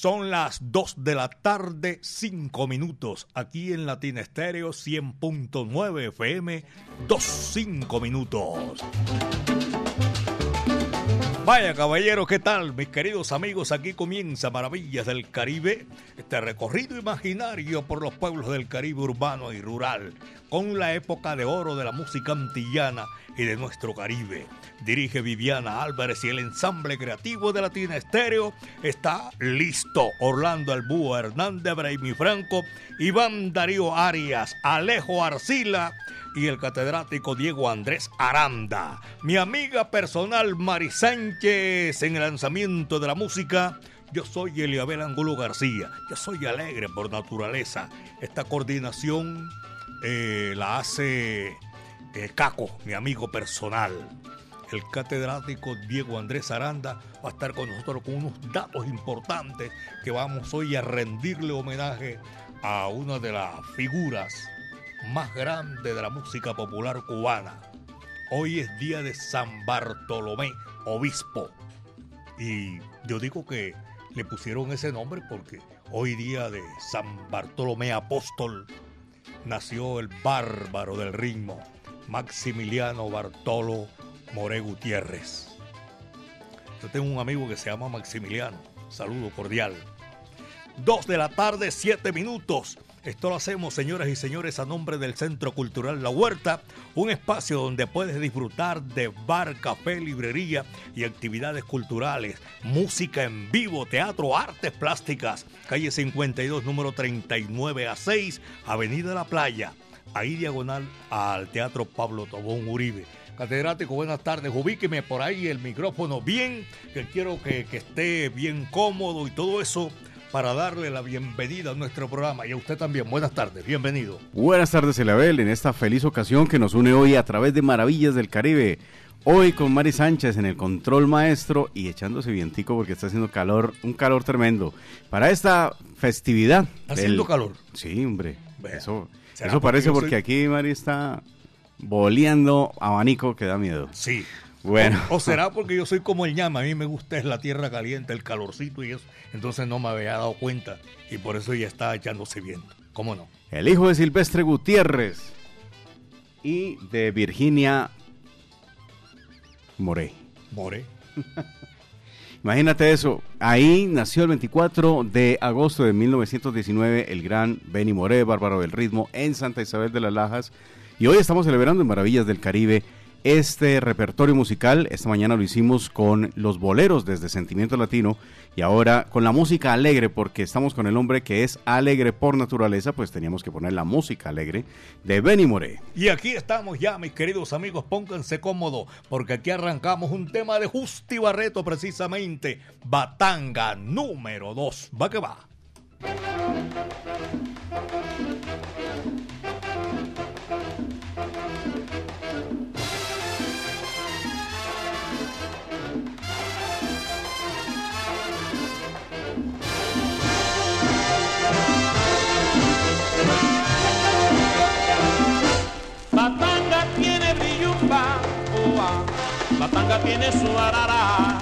[0.00, 6.64] Son las 2 de la tarde, 5 minutos, aquí en Latina Estéreo 100.9 FM,
[7.06, 8.82] 2, 5 minutos.
[11.44, 12.74] Vaya caballero, ¿qué tal?
[12.74, 15.86] Mis queridos amigos, aquí comienza Maravillas del Caribe,
[16.16, 20.14] este recorrido imaginario por los pueblos del Caribe urbano y rural,
[20.48, 23.04] con la época de oro de la música antillana
[23.40, 24.46] y de nuestro Caribe
[24.84, 30.10] dirige Viviana Álvarez y el ensamble creativo de Latina Estéreo está listo.
[30.20, 32.64] Orlando Albúa, Hernández Brahimi Franco,
[32.98, 35.94] Iván Darío Arias, Alejo Arcila
[36.36, 39.00] y el catedrático Diego Andrés Aranda.
[39.22, 43.80] Mi amiga personal Mari Sánchez en el lanzamiento de la música.
[44.12, 45.90] Yo soy Eliabel Angulo García.
[46.10, 47.88] Yo soy alegre por naturaleza.
[48.20, 49.48] Esta coordinación
[50.04, 51.56] eh, la hace
[52.34, 53.92] Caco, mi amigo personal
[54.72, 59.72] el catedrático Diego Andrés Aranda va a estar con nosotros con unos datos importantes
[60.04, 62.18] que vamos hoy a rendirle homenaje
[62.62, 64.48] a una de las figuras
[65.08, 67.60] más grandes de la música popular cubana.
[68.30, 70.52] Hoy es día de San Bartolomé,
[70.84, 71.50] obispo.
[72.38, 73.74] Y yo digo que
[74.14, 75.58] le pusieron ese nombre porque
[75.90, 78.66] hoy día de San Bartolomé Apóstol
[79.44, 81.58] nació el bárbaro del ritmo,
[82.10, 83.86] Maximiliano Bartolo
[84.34, 85.46] More Gutiérrez.
[86.82, 88.58] Yo tengo un amigo que se llama Maximiliano.
[88.88, 89.74] Saludo cordial.
[90.78, 92.78] Dos de la tarde, siete minutos.
[93.04, 96.62] Esto lo hacemos, señoras y señores, a nombre del Centro Cultural La Huerta,
[96.96, 100.64] un espacio donde puedes disfrutar de bar, café, librería
[100.96, 105.46] y actividades culturales, música en vivo, teatro, artes plásticas.
[105.68, 109.72] Calle 52, número 39 a 6, Avenida La Playa,
[110.14, 113.04] ahí diagonal al Teatro Pablo Tobón Uribe.
[113.36, 114.52] Catedrático, buenas tardes.
[114.54, 119.90] Ubíqueme por ahí el micrófono bien, que quiero que, esté bien cómodo y todo eso
[120.30, 122.46] para darle la bienvenida a nuestro programa.
[122.46, 124.18] Y a usted también, buenas tardes, bienvenido.
[124.32, 128.14] Buenas tardes, Elabel, en esta feliz ocasión que nos une hoy a través de Maravillas
[128.14, 128.78] del Caribe.
[129.24, 133.74] Hoy con Mari Sánchez en el control maestro y echándose vientico porque está haciendo calor,
[133.82, 134.72] un calor tremendo.
[135.08, 136.66] Para esta festividad.
[136.82, 137.52] ¿Está haciendo calor?
[137.74, 138.36] Sí, hombre.
[138.70, 139.08] eso,
[139.40, 141.22] eso parece porque aquí Mari está
[141.78, 143.88] boleando abanico que da miedo.
[143.92, 144.24] Sí.
[144.62, 145.00] Bueno.
[145.08, 147.70] O, será porque yo soy como el llama, a mí me gusta es la tierra
[147.70, 149.04] caliente, el calorcito y eso.
[149.32, 150.78] Entonces no me había dado cuenta
[151.10, 152.74] y por eso ya está echándose viento.
[152.92, 153.28] ¿Cómo no?
[153.50, 155.32] El hijo de Silvestre Gutiérrez
[156.42, 157.90] y de Virginia
[159.78, 160.12] More.
[160.52, 160.84] More.
[162.42, 163.20] Imagínate eso.
[163.38, 169.10] Ahí nació el 24 de agosto de 1919 el gran Benny More, bárbaro del ritmo,
[169.12, 170.52] en Santa Isabel de las Lajas
[170.98, 172.82] y hoy estamos celebrando en Maravillas del Caribe
[173.24, 174.88] este repertorio musical.
[174.90, 178.16] Esta mañana lo hicimos con los boleros desde Sentimiento Latino
[178.56, 182.36] y ahora con la música alegre porque estamos con el hombre que es alegre por
[182.36, 184.64] naturaleza, pues teníamos que poner la música alegre
[185.04, 185.80] de Benny Moré.
[185.94, 190.66] Y aquí estamos ya, mis queridos amigos, pónganse cómodos porque aquí arrancamos un tema de
[190.66, 194.90] Justi Barreto precisamente, Batanga número 2.
[195.00, 195.38] Va que va.
[219.72, 221.38] Batanga tiene su arara,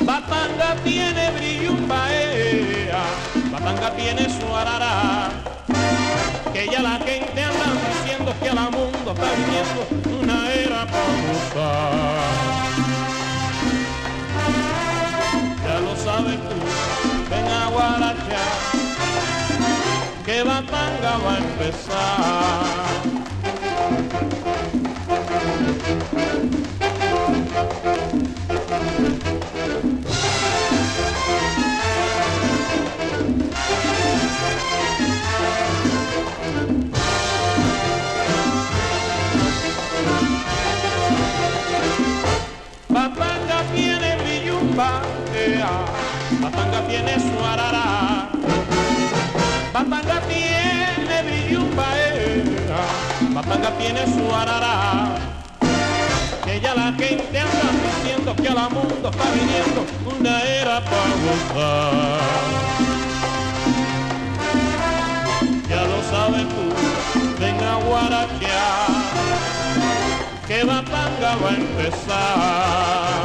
[0.00, 3.02] Batanga tiene brillumba, ea.
[3.50, 5.30] Batanga tiene su arara.
[6.52, 9.86] Que ya la gente anda diciendo que al mundo está viviendo
[10.20, 11.68] una era famosa.
[15.64, 16.56] Ya lo sabes tú,
[17.28, 18.44] ven a Guarachá,
[20.24, 22.68] que Batanga va a empezar.
[46.40, 48.28] Batanga tiene su arara,
[49.72, 51.86] Batanga tiene billupa,
[53.34, 55.37] Batanga tiene su arara.
[56.58, 59.86] Que ya la gente anda diciendo que al mundo está viniendo
[60.18, 62.18] una era para gozar.
[65.68, 66.64] Ya lo sabes tú,
[67.38, 67.78] ven a
[70.48, 73.22] que la tanga va a empezar.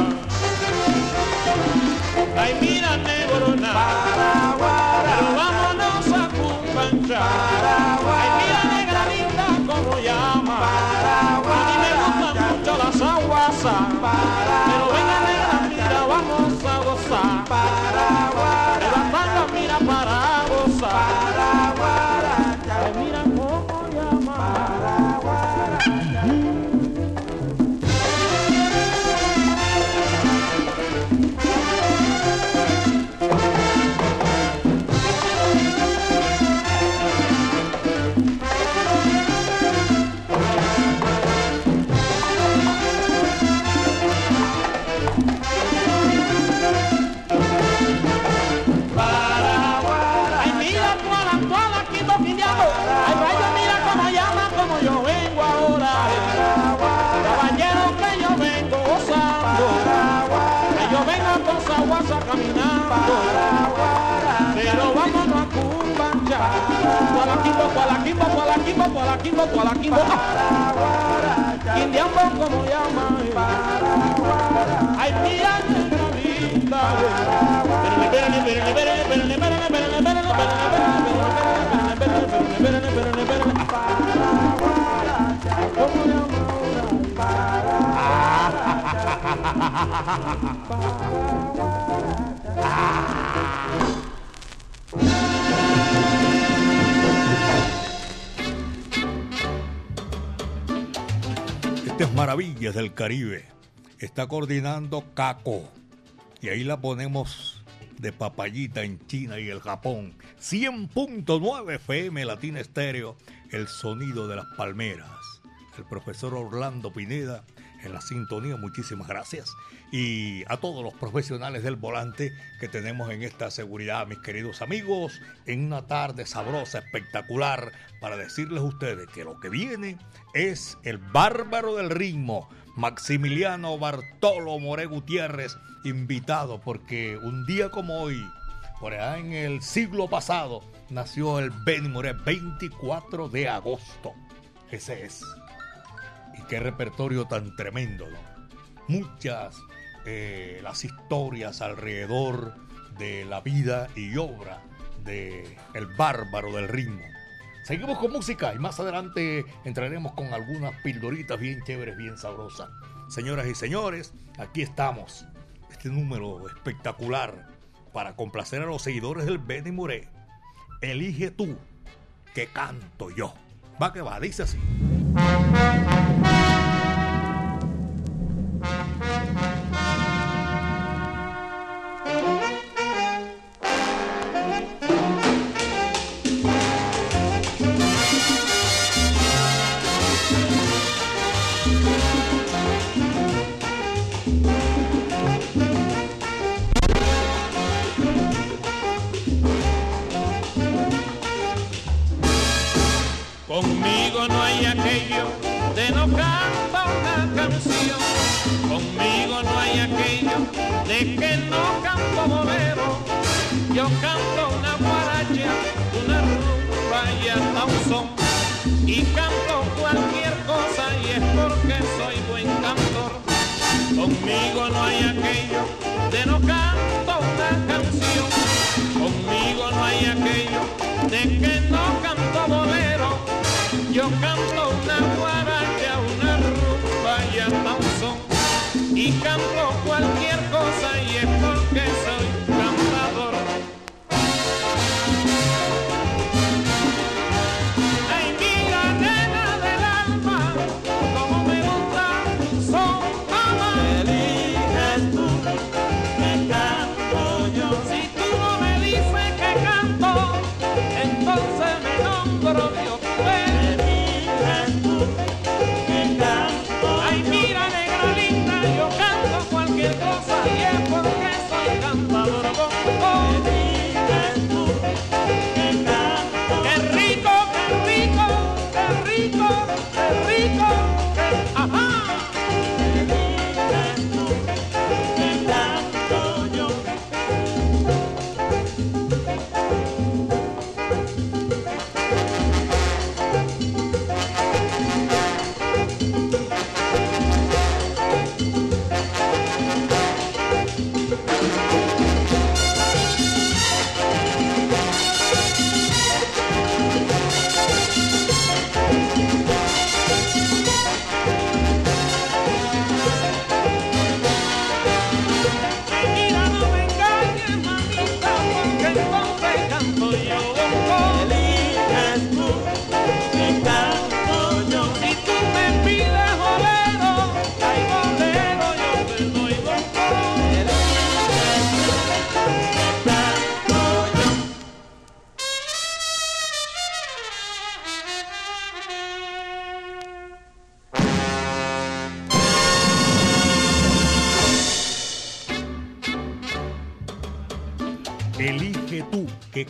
[2.38, 3.72] Ay, mira, negrona,
[5.02, 8.33] pero vámonos a cumbanchar.
[13.64, 14.83] sorrow.
[67.72, 69.98] Cualaquimbo, cualaquimbo.
[71.82, 73.04] Indiambo, como llama.
[74.98, 75.10] Ay,
[78.04, 80.44] espérale, espérale, espérale, espérale, espérale, espérale, espérale.
[85.76, 86.44] ¿Cómo llama
[101.94, 103.44] Estas maravillas del Caribe.
[104.00, 105.70] Está coordinando Caco.
[106.42, 107.62] Y ahí la ponemos
[108.00, 110.12] de papayita en China y el Japón.
[110.40, 113.16] 100.9 FM Latina Estéreo.
[113.52, 115.08] El sonido de las palmeras.
[115.78, 117.44] El profesor Orlando Pineda
[117.84, 118.56] en la sintonía.
[118.56, 119.54] Muchísimas gracias.
[119.96, 125.20] Y a todos los profesionales del volante que tenemos en esta seguridad, mis queridos amigos,
[125.46, 127.70] en una tarde sabrosa, espectacular,
[128.00, 129.96] para decirles a ustedes que lo que viene
[130.32, 138.20] es el bárbaro del ritmo, Maximiliano Bartolo More Gutiérrez, invitado porque un día como hoy,
[138.80, 144.12] por allá en el siglo pasado, nació el Benny Moré, 24 de agosto.
[144.72, 145.22] Ese es.
[146.36, 148.18] Y qué repertorio tan tremendo, ¿no?
[148.88, 149.56] Muchas
[150.06, 152.54] eh, las historias alrededor
[152.98, 154.62] de la vida y obra
[155.04, 157.02] de el bárbaro del ritmo.
[157.64, 162.68] Seguimos con música y más adelante entraremos con algunas pildoritas bien chéveres, bien sabrosas.
[163.08, 165.26] Señoras y señores, aquí estamos.
[165.70, 167.48] Este número espectacular
[167.92, 170.08] para complacer a los seguidores del Benny Moré.
[170.82, 171.56] Elige tú
[172.34, 173.32] que canto yo.
[173.82, 174.58] Va que va, dice así.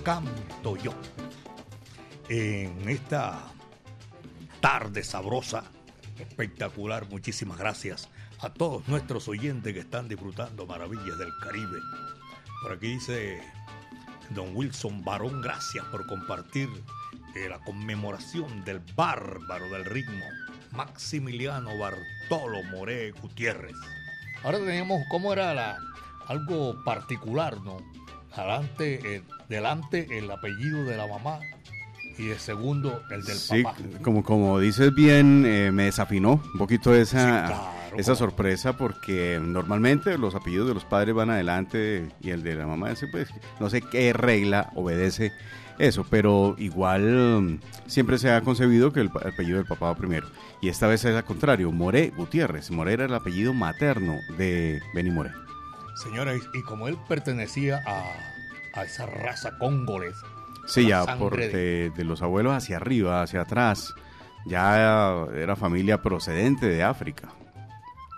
[0.04, 0.92] Canto yo.
[2.28, 3.40] En esta
[4.60, 5.64] tarde sabrosa,
[6.18, 8.08] espectacular, muchísimas gracias
[8.40, 11.78] a todos nuestros oyentes que están disfrutando maravillas del Caribe.
[12.62, 13.42] Por aquí dice
[14.30, 16.68] don Wilson Barón, gracias por compartir
[17.34, 20.24] eh, la conmemoración del bárbaro del ritmo,
[20.72, 23.76] Maximiliano Bartolo Moré Gutiérrez.
[24.42, 25.78] Ahora tenemos cómo era la,
[26.26, 27.78] algo particular, ¿no?
[28.36, 31.38] Adelante, eh, delante el apellido de la mamá
[32.18, 33.76] y de segundo el del sí, papá.
[34.02, 39.40] como, como dices bien, eh, me desafinó un poquito esa, Sí, claro, esa sorpresa porque
[39.42, 43.28] normalmente los apellidos de los padres van adelante y el de la mamá, pues
[43.60, 45.32] no sé qué regla obedece
[45.78, 47.02] eso, pero igual
[47.42, 50.28] mm, siempre se ha concebido que el, el apellido del papá va primero.
[50.60, 52.70] Y esta vez es al contrario, Moré Gutiérrez.
[52.70, 55.43] Moré era el apellido materno de Benny Moré.
[55.94, 58.04] Señora, y, como él pertenecía a,
[58.80, 60.16] a esa raza congolés,
[60.66, 63.94] Sí, ya por de- los abuelos hacia arriba, hacia atrás,
[64.46, 67.28] ya era familia procedente de África,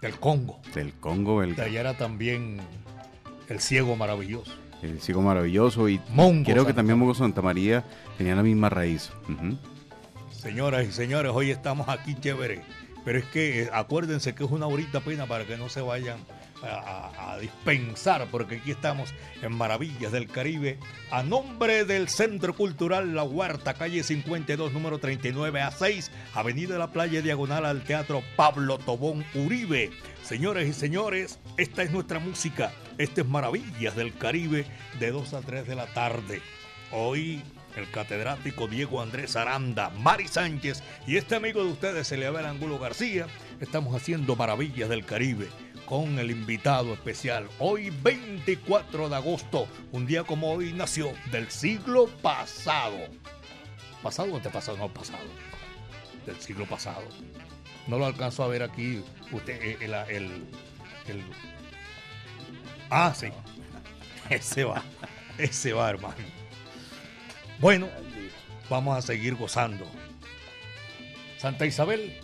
[0.01, 2.59] del Congo, del Congo, el, de allá era también
[3.49, 4.53] el ciego maravilloso.
[4.83, 7.85] el Ciego Maravilloso y Mongo creo que también Mongo Santa María
[8.19, 9.11] tenían la misma raíz.
[10.31, 12.63] Señoras y señores, hoy estamos aquí chévere,
[13.05, 16.19] pero es que eh, acuérdense que es una horita pena para que no se vayan
[16.69, 20.79] a, dispensar, porque aquí estamos en Maravillas del Caribe,
[21.11, 26.79] a nombre del Centro Cultural La Huerta, calle 52, número 39 a 6, Avenida de
[26.79, 29.91] la Playa, diagonal al Teatro Pablo Tobón Uribe.
[30.23, 34.67] Señores y señores, esta es nuestra música, este es Maravillas del Caribe,
[34.99, 36.41] de 2 a 3 de la tarde.
[36.91, 37.43] Hoy
[37.77, 43.27] el catedrático Diego Andrés Aranda, Mari Sánchez y este amigo de ustedes, Eliabel Angulo García,
[43.61, 45.49] estamos haciendo maravillas del Caribe
[45.87, 47.49] con el invitado especial.
[47.59, 52.99] Hoy 24 de agosto, un día como hoy nació del siglo pasado.
[54.03, 54.77] ¿Pasado o antepasado?
[54.77, 55.25] No, pasado.
[56.27, 57.03] Del siglo pasado.
[57.87, 59.03] No lo alcanzó a ver aquí
[59.33, 60.25] usted, eh, el, el,
[61.07, 61.25] el-
[62.91, 63.29] Ah, sí.
[64.31, 64.83] Ese va.
[65.39, 66.15] Ese va, hermano.
[67.61, 67.89] Bueno,
[68.69, 69.87] vamos a seguir gozando.
[71.39, 72.21] Santa Isabel.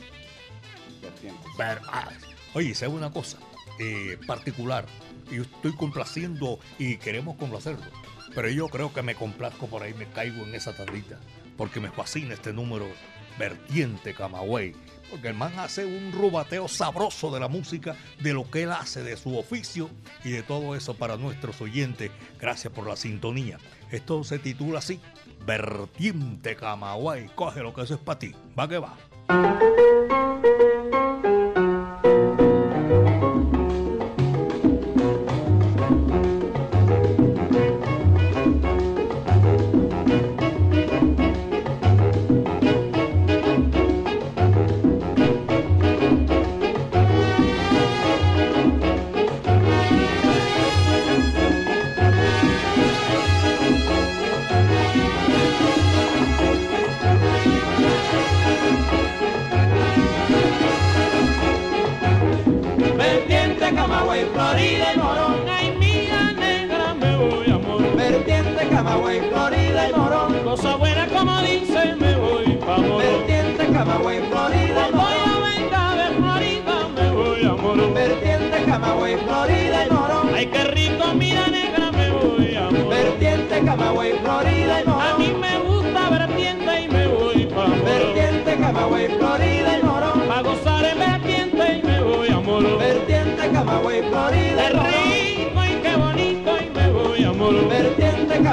[1.57, 2.09] Ver- ah,
[2.54, 3.38] Oye, ¿sabe una cosa
[3.79, 4.87] eh, particular?
[5.31, 7.87] Y estoy complaciendo y queremos complacerlo.
[8.35, 11.19] Pero yo creo que me complazco por ahí, me caigo en esa tardita.
[11.57, 12.87] Porque me fascina este número
[13.38, 14.75] vertiente Camagüey.
[15.11, 19.02] Porque el man hace un rubateo sabroso de la música, de lo que él hace,
[19.02, 19.91] de su oficio
[20.25, 22.11] y de todo eso para nuestros oyentes.
[22.41, 23.59] Gracias por la sintonía.
[23.91, 25.00] Esto se titula así,
[25.45, 27.26] Vertiente Camagüey.
[27.35, 28.35] Coge lo que eso es para ti.
[28.59, 29.91] Va que va.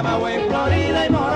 [0.01, 1.28] Camagüey, Florida y Morón.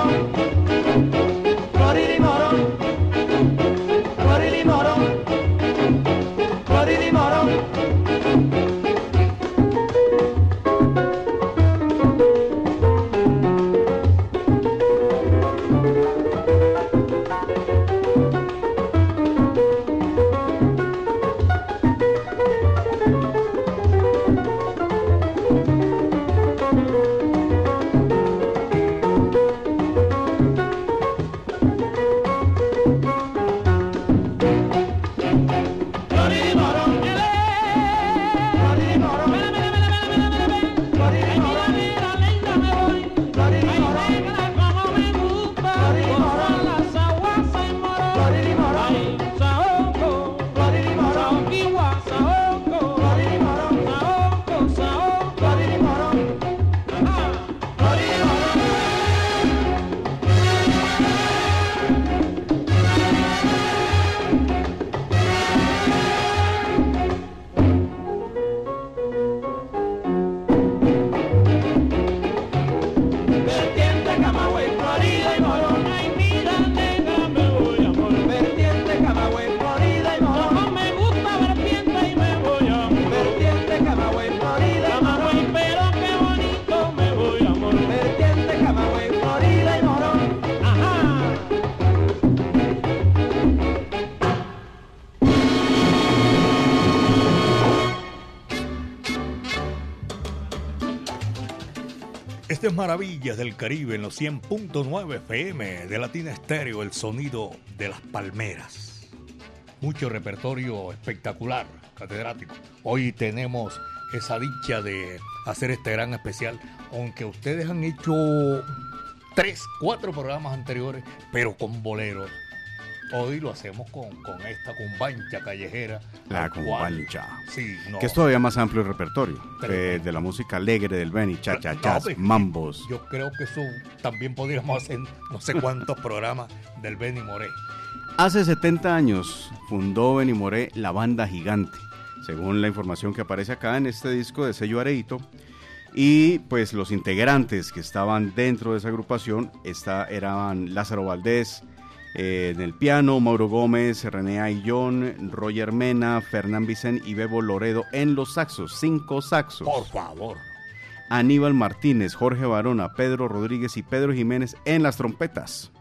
[102.50, 107.88] Este es Maravillas del Caribe en los 100.9 FM de Latina Estéreo, el sonido de
[107.88, 109.08] las palmeras.
[109.80, 112.54] Mucho repertorio espectacular, catedrático.
[112.84, 113.80] Hoy tenemos
[114.14, 116.60] esa dicha de hacer este gran especial,
[116.92, 118.14] aunque ustedes han hecho
[119.36, 121.02] tres, cuatro programas anteriores,
[121.32, 122.30] pero con boleros.
[123.12, 126.00] Hoy lo hacemos con, con esta cumbancha callejera.
[126.30, 127.28] La cumbancha.
[127.50, 128.00] Sí, no.
[128.00, 131.38] Que es todavía más amplio el repertorio Pero- de, de la música alegre del Benny,
[131.42, 132.84] cha cha No, pues, mambos.
[132.90, 133.62] Yo creo que eso
[134.02, 135.00] también podríamos hacer
[135.32, 136.48] no sé cuántos programas
[136.82, 137.48] del Benny Moré.
[138.18, 141.78] Hace 70 años fundó Benny Moré la banda gigante,
[142.26, 145.18] según la información que aparece acá en este disco de sello Areito.
[145.96, 151.64] Y pues los integrantes que estaban dentro de esa agrupación esta- eran Lázaro Valdés
[152.16, 157.86] eh, en el piano, Mauro Gómez, René Ayllón, Roger Mena, Fernán Vicen y Bebo Loredo
[157.92, 159.68] en los saxos, cinco saxos.
[159.68, 160.38] Por favor.
[161.10, 165.72] Aníbal Martínez, Jorge Barona, Pedro Rodríguez y Pedro Jiménez en las trompetas.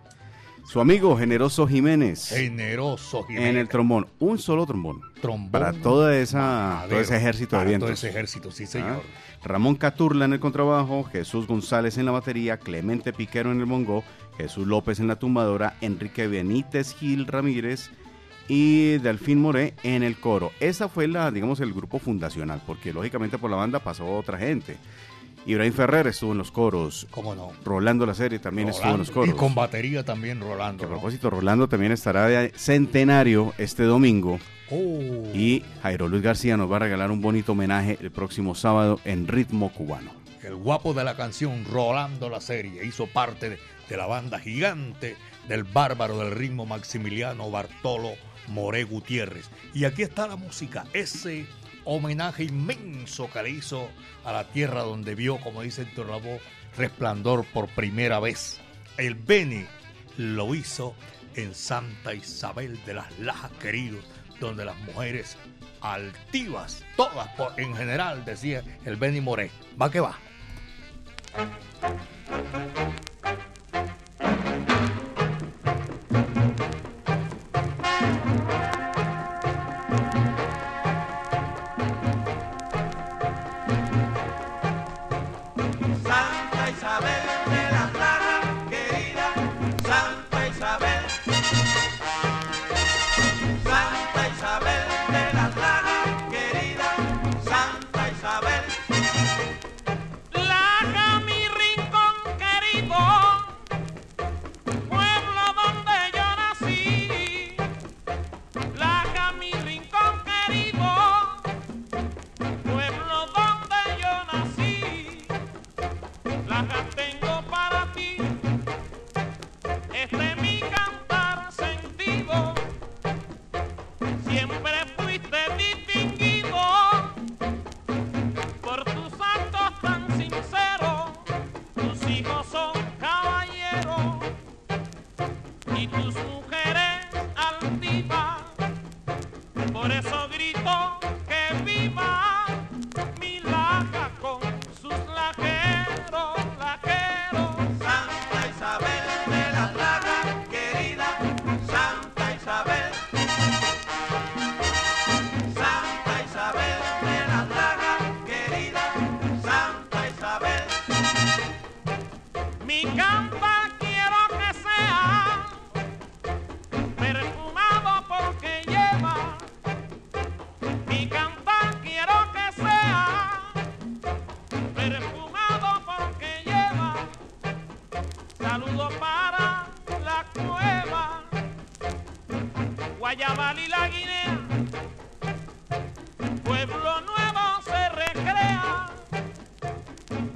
[0.65, 3.57] Su amigo Generoso Jiménez Generoso en Jiménez.
[3.57, 5.01] el trombón, un solo trombón.
[5.21, 5.51] trombón.
[5.51, 7.87] Para toda esa, madero, todo ese ejército de para vientos.
[7.89, 9.03] Todo ese ejército, sí, Ah, señor.
[9.45, 14.05] Ramón Caturla en el contrabajo, Jesús González en la batería, Clemente Piquero en el bongo,
[14.37, 17.91] Jesús López en la tumbadora, Enrique Benítez Gil Ramírez
[18.49, 20.51] y Delfín Moré en el coro.
[20.61, 24.77] Esa fue la, digamos, el grupo fundacional, porque lógicamente por la banda pasó otra gente.
[25.45, 27.51] Ibrahim Ferrer estuvo en los coros, ¿Cómo no?
[27.65, 29.35] Rolando la serie también estuvo en los coros.
[29.35, 30.85] Y con batería también Rolando.
[30.85, 30.93] a ¿no?
[30.93, 34.39] propósito, Rolando también estará de centenario este domingo
[34.71, 35.29] Oh.
[35.35, 39.29] y Jairo Luis García nos va a regalar un bonito homenaje el próximo sábado en
[39.29, 40.13] ritmo cubano.
[40.43, 45.17] El guapo de la canción, Rolando la serie, hizo parte de, de la banda gigante
[45.49, 48.15] del bárbaro del ritmo Maximiliano Bartolo
[48.49, 49.49] Moré Gutiérrez.
[49.75, 51.47] Y aquí está la música, ese
[51.85, 53.89] homenaje inmenso que le hizo
[54.25, 56.41] a la tierra donde vio, como dice Héctor Lavoe,
[56.77, 58.61] resplandor por primera vez.
[58.97, 59.67] El Beni
[60.17, 60.95] lo hizo
[61.35, 64.05] en Santa Isabel de las Lajas, queridos,
[64.39, 65.37] donde las mujeres
[65.81, 69.51] altivas, todas por- en general, decía el Beni Moré.
[69.81, 70.17] Va que va.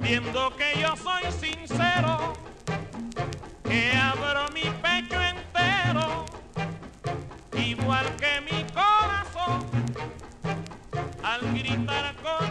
[0.07, 2.33] Viendo que yo soy sincero,
[3.63, 6.25] que abro mi pecho entero,
[7.53, 9.65] igual que mi corazón,
[11.23, 12.46] al gritar con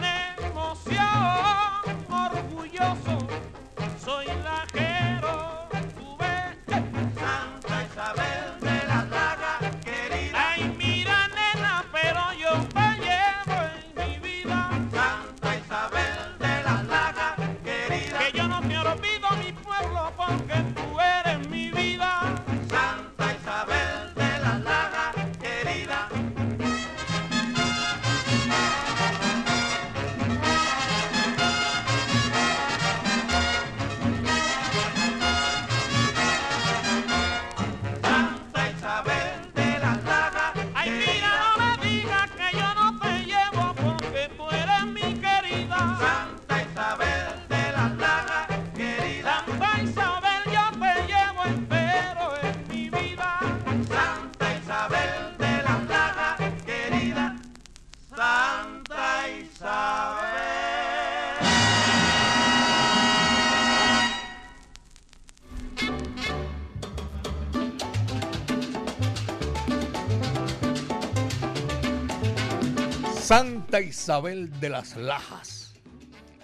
[74.07, 75.73] Isabel de las Lajas.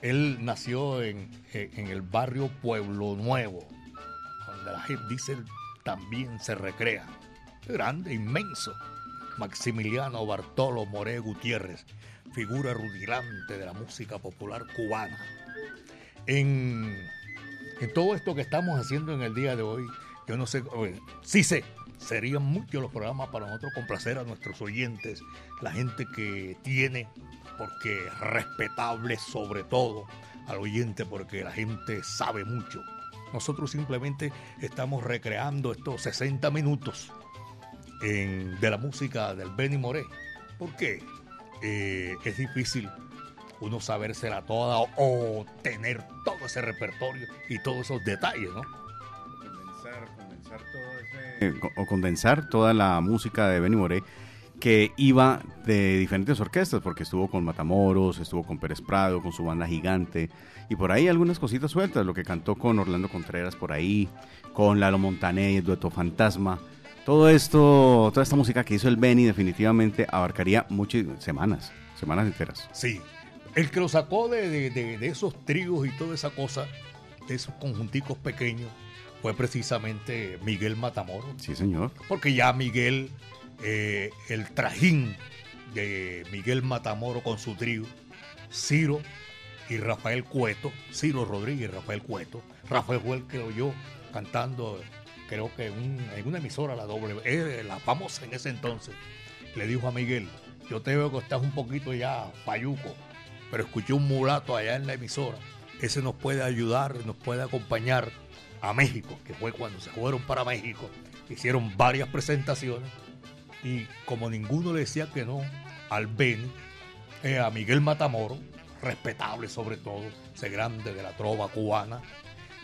[0.02, 3.66] Él nació en, eh, en el barrio Pueblo Nuevo,
[4.48, 5.46] donde la dice él
[5.86, 7.08] también se recrea.
[7.66, 8.74] Grande, inmenso.
[9.38, 11.86] Maximiliano Bartolo More Gutiérrez,
[12.34, 15.18] figura rutilante de la música popular cubana.
[16.28, 16.94] En,
[17.80, 19.88] en todo esto que estamos haciendo en el día de hoy,
[20.28, 20.64] yo no sé,
[21.22, 21.64] sí sé,
[21.98, 25.22] serían muchos los programas para nosotros complacer a nuestros oyentes,
[25.62, 27.08] la gente que tiene,
[27.68, 30.06] porque respetable sobre todo
[30.48, 32.82] al oyente, porque la gente sabe mucho.
[33.34, 37.12] Nosotros simplemente estamos recreando estos 60 minutos
[38.02, 40.04] en- de la música del Benny Moré.
[40.60, 41.02] ¿Por qué?
[41.62, 42.90] Eh, es difícil
[43.62, 48.62] uno sabérsela toda o, o tener todo ese repertorio y todos esos detalles, ¿no?
[51.40, 54.04] Eh, o condensar toda la música de Benny Moré
[54.64, 59.44] que iba de diferentes orquestas, porque estuvo con Matamoros, estuvo con Pérez Prado, con su
[59.44, 60.30] banda gigante,
[60.70, 64.08] y por ahí algunas cositas sueltas, lo que cantó con Orlando Contreras por ahí,
[64.54, 66.60] con Lalo Montané, el dueto Fantasma.
[67.06, 72.70] Todo esto, toda esta música que hizo el Benny definitivamente abarcaría muchas semanas, semanas enteras.
[72.72, 73.02] Sí.
[73.56, 76.66] El que lo sacó de, de- de- de esos tríos y toda esa cosa,
[77.28, 78.70] de esos conjunticos pequeños,
[79.22, 81.30] fue precisamente Miguel Matamoros.
[81.38, 81.92] Sí, señor.
[82.08, 83.10] Porque ya Miguel,
[83.64, 85.16] eh, el trajín
[85.74, 87.84] de Miguel Matamoro con su trío,
[88.52, 89.02] Ciro
[89.70, 92.42] y Rafael Cueto, Ciro Rodríguez y Rafael Cueto.
[92.70, 93.74] Rafael fue el que oyó
[94.12, 94.82] cantando,
[95.30, 98.94] creo que en una emisora, la doble, eh, la famosa en ese entonces.
[99.56, 100.28] Le dijo a Miguel,
[100.70, 102.96] yo te veo que estás un poquito ya payuco,
[103.50, 105.38] pero escuché un mulato allá en la emisora.
[105.82, 108.12] Ese nos puede ayudar, nos puede acompañar
[108.62, 110.90] a México, que fue cuando se fueron para México.
[111.30, 112.90] Hicieron varias presentaciones
[113.64, 115.42] y como ninguno le decía que no
[115.90, 116.52] al Beni,
[117.24, 118.38] eh, a Miguel Matamoro,
[118.82, 120.04] respetable sobre todo,
[120.36, 122.02] ese grande de la trova cubana,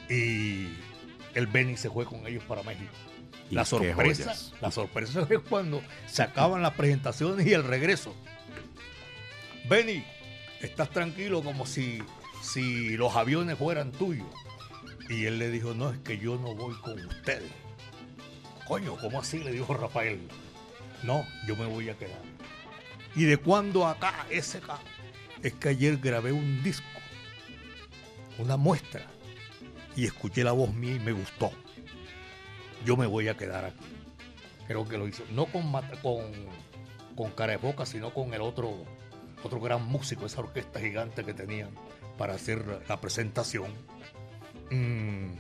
[0.10, 0.70] y
[1.36, 2.92] el Beni se fue con ellos para México.
[3.52, 8.16] La sorpresa, la sorpresa es cuando se acaban las presentaciones y el regreso.
[9.68, 10.04] Benny,
[10.62, 12.00] estás tranquilo como si,
[12.42, 14.28] si los aviones fueran tuyos.
[15.10, 17.52] Y él le dijo, no, es que yo no voy con ustedes.
[18.68, 19.40] Coño, ¿cómo así?
[19.40, 20.20] Le dijo Rafael.
[21.04, 22.22] No, yo me voy a quedar.
[23.16, 24.80] ¿Y de cuándo acá, ese acá?
[25.42, 26.86] Es que ayer grabé un disco,
[28.38, 29.06] una muestra,
[29.96, 31.52] y escuché la voz mía y me gustó.
[32.86, 33.86] Yo me voy a quedar aquí.
[34.68, 36.32] Creo que lo hizo, no con, con,
[37.16, 38.86] con cara de boca, sino con el otro,
[39.44, 41.70] otro gran músico, esa orquesta gigante que tenían
[42.18, 43.72] para hacer la presentación.
[44.70, 45.32] Mm,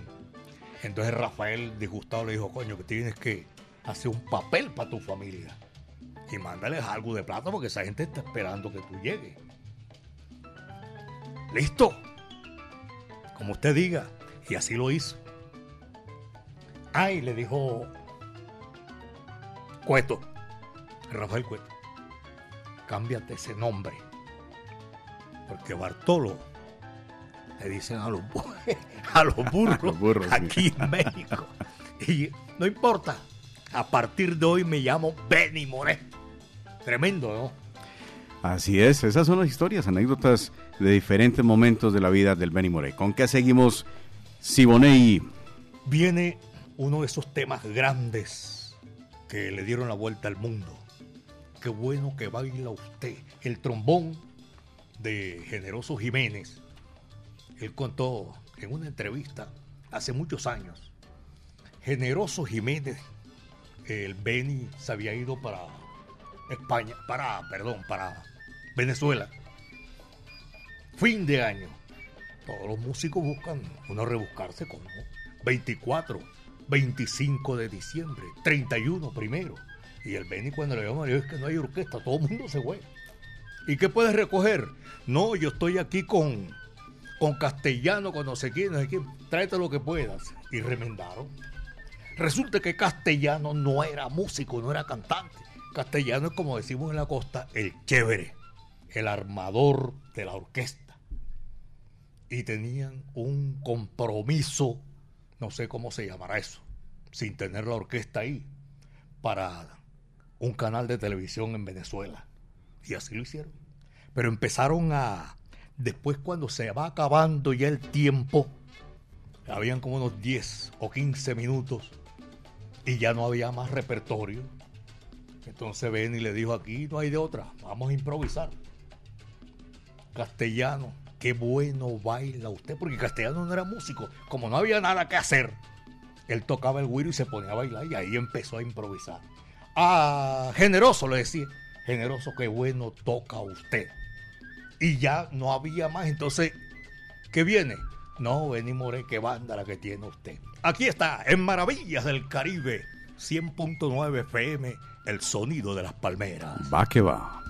[0.83, 3.45] Entonces Rafael, disgustado, le dijo, coño, que tienes que
[3.83, 5.55] hacer un papel para tu familia.
[6.31, 9.35] Y mándales algo de plata porque esa gente está esperando que tú llegues.
[11.53, 11.95] ¿Listo?
[13.37, 14.07] Como usted diga.
[14.47, 15.17] Y así lo hizo.
[16.93, 17.87] Ay, le dijo
[19.85, 20.19] Cueto,
[21.11, 21.67] Rafael Cueto,
[22.87, 23.95] cámbiate ese nombre.
[25.47, 26.37] Porque Bartolo
[27.59, 28.21] le dicen a los,
[29.13, 30.35] a los burros, los burros, sí.
[30.35, 31.47] aquí en México.
[32.07, 33.17] Y no importa,
[33.73, 35.99] a partir de hoy me llamo Benny Moré.
[36.83, 37.69] Tremendo, ¿no?
[38.41, 42.69] Así es, esas son las historias, anécdotas de diferentes momentos de la vida del Benny
[42.69, 42.95] Moré.
[42.95, 43.85] ¿Con qué seguimos,
[44.39, 45.21] Siboney?
[45.89, 46.37] viene
[46.77, 48.75] uno de esos temas grandes
[49.27, 50.77] que le dieron la vuelta al mundo.
[51.61, 53.15] Qué bueno que baila usted.
[53.41, 54.17] El trombón
[54.99, 56.61] de Generoso Jiménez.
[57.59, 59.51] Él contó en una entrevista
[59.91, 60.91] hace muchos años.
[61.81, 62.97] Generoso Jiménez,
[63.89, 65.59] el Beni se había ido para
[66.49, 68.23] España, para, perdón, para
[68.75, 69.29] Venezuela.
[70.95, 71.67] Fin de año.
[72.45, 74.85] Todos los músicos buscan uno rebuscarse como
[75.43, 76.19] 24,
[76.67, 79.55] 25 de diciembre, 31 primero.
[80.05, 82.61] Y el Beni cuando le llama, es que no hay orquesta, todo el mundo se
[82.61, 82.79] fue.
[83.67, 84.67] ¿Y qué puedes recoger?
[85.05, 86.49] No, yo estoy aquí con,
[87.19, 89.05] con castellano, con no sé quién, no sé quién.
[89.29, 90.23] Tráete lo que puedas.
[90.51, 91.27] Y remendaron.
[92.19, 95.35] Resulta que castellano no era músico, no era cantante.
[95.73, 98.35] Castellano es como decimos en la costa, el chévere,
[98.89, 100.97] el armador de la orquesta
[102.29, 104.81] y tenían un compromiso
[105.39, 106.59] no sé cómo se llamará eso,
[107.11, 108.45] sin tener la orquesta ahí,
[109.21, 109.79] para
[110.37, 112.27] un canal de televisión en Venezuela.
[112.83, 113.53] Y así lo hicieron.
[114.13, 115.37] Pero empezaron a,
[115.77, 118.47] después cuando se va acabando ya el tiempo,
[119.47, 121.91] habían como unos 10 o 15 minutos
[122.85, 124.41] y ya no había más repertorio.
[125.45, 128.49] Entonces y le dijo, aquí no hay de otra, vamos a improvisar.
[130.13, 135.15] Castellano, qué bueno baila usted, porque Castellano no era músico, como no había nada que
[135.15, 135.53] hacer,
[136.27, 139.19] él tocaba el güiro y se ponía a bailar y ahí empezó a improvisar.
[139.75, 141.45] Ah, generoso le decía,
[141.85, 143.87] generoso, qué bueno toca usted.
[144.79, 146.53] Y ya no había más, entonces,
[147.31, 147.75] ¿qué viene?
[148.19, 150.37] No, Benny More, qué banda la que tiene usted.
[150.61, 152.85] Aquí está, en Maravillas del Caribe,
[153.17, 156.59] 100.9 FM, el sonido de las palmeras.
[156.73, 157.41] Va que va.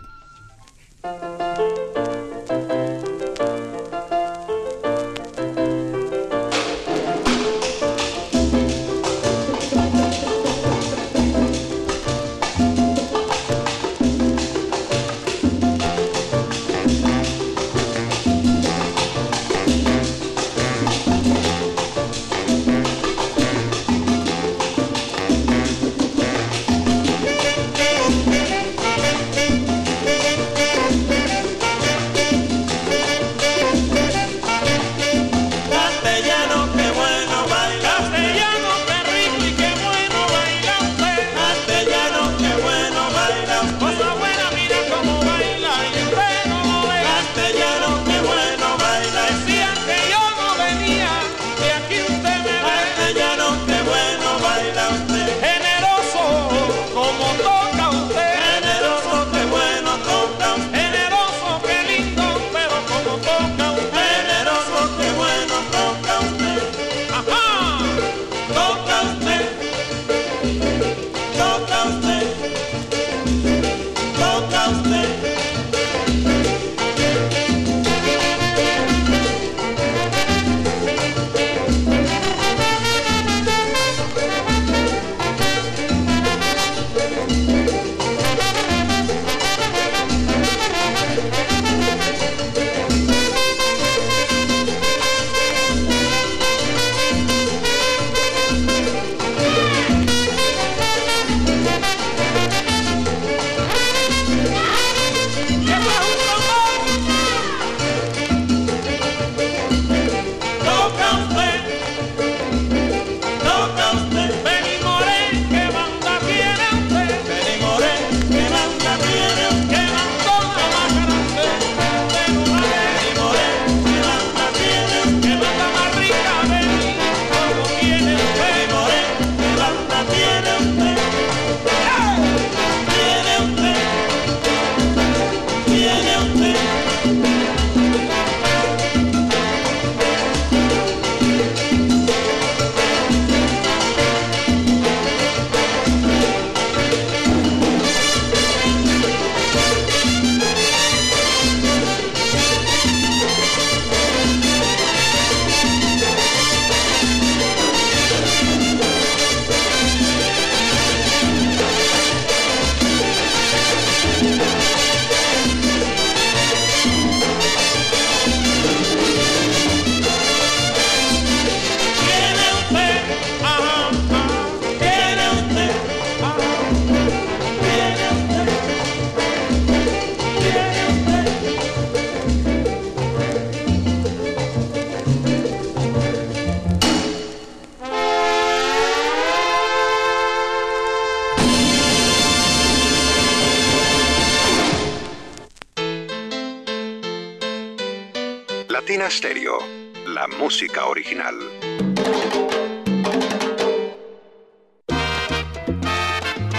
[200.40, 201.36] Música original.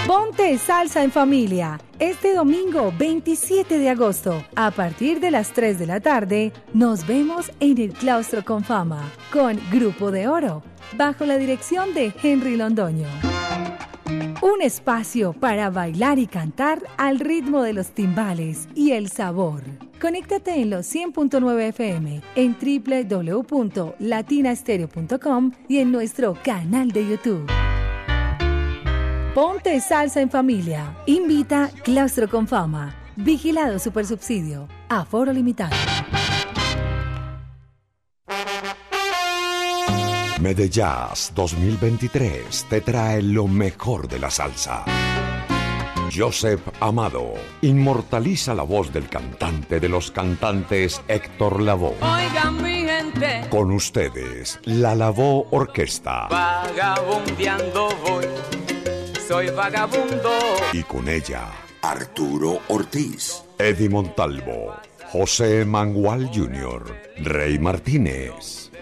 [0.07, 1.81] Ponte salsa en familia.
[1.99, 7.51] Este domingo 27 de agosto, a partir de las 3 de la tarde, nos vemos
[7.61, 10.63] en el Claustro con Fama con Grupo de Oro,
[10.97, 13.30] bajo la dirección de Henry Londoño.
[14.43, 19.61] Un espacio para bailar y cantar al ritmo de los timbales y el sabor.
[20.01, 27.47] Conéctate en los 100.9 FM, en www.latinastereo.com y en nuestro canal de YouTube.
[29.35, 30.97] Ponte salsa en familia.
[31.05, 32.95] Invita Claustro con Fama.
[33.17, 34.69] Vigilado Supersubsidio.
[34.89, 35.77] Aforo limitado.
[40.41, 44.85] Medellas 2023 te trae lo mejor de la salsa.
[46.17, 51.95] Joseph Amado inmortaliza la voz del cantante de los cantantes Héctor Lavoe.
[52.01, 56.27] Oigan mi gente, Con ustedes, la Lavoe Orquesta.
[56.29, 58.25] vagabundeando voy,
[59.29, 60.33] soy vagabundo.
[60.73, 61.49] Y con ella,
[61.83, 63.43] Arturo Ortiz.
[63.59, 64.75] Eddie Montalvo,
[65.13, 66.83] José Mangual Jr.,
[67.19, 68.70] Rey Martínez,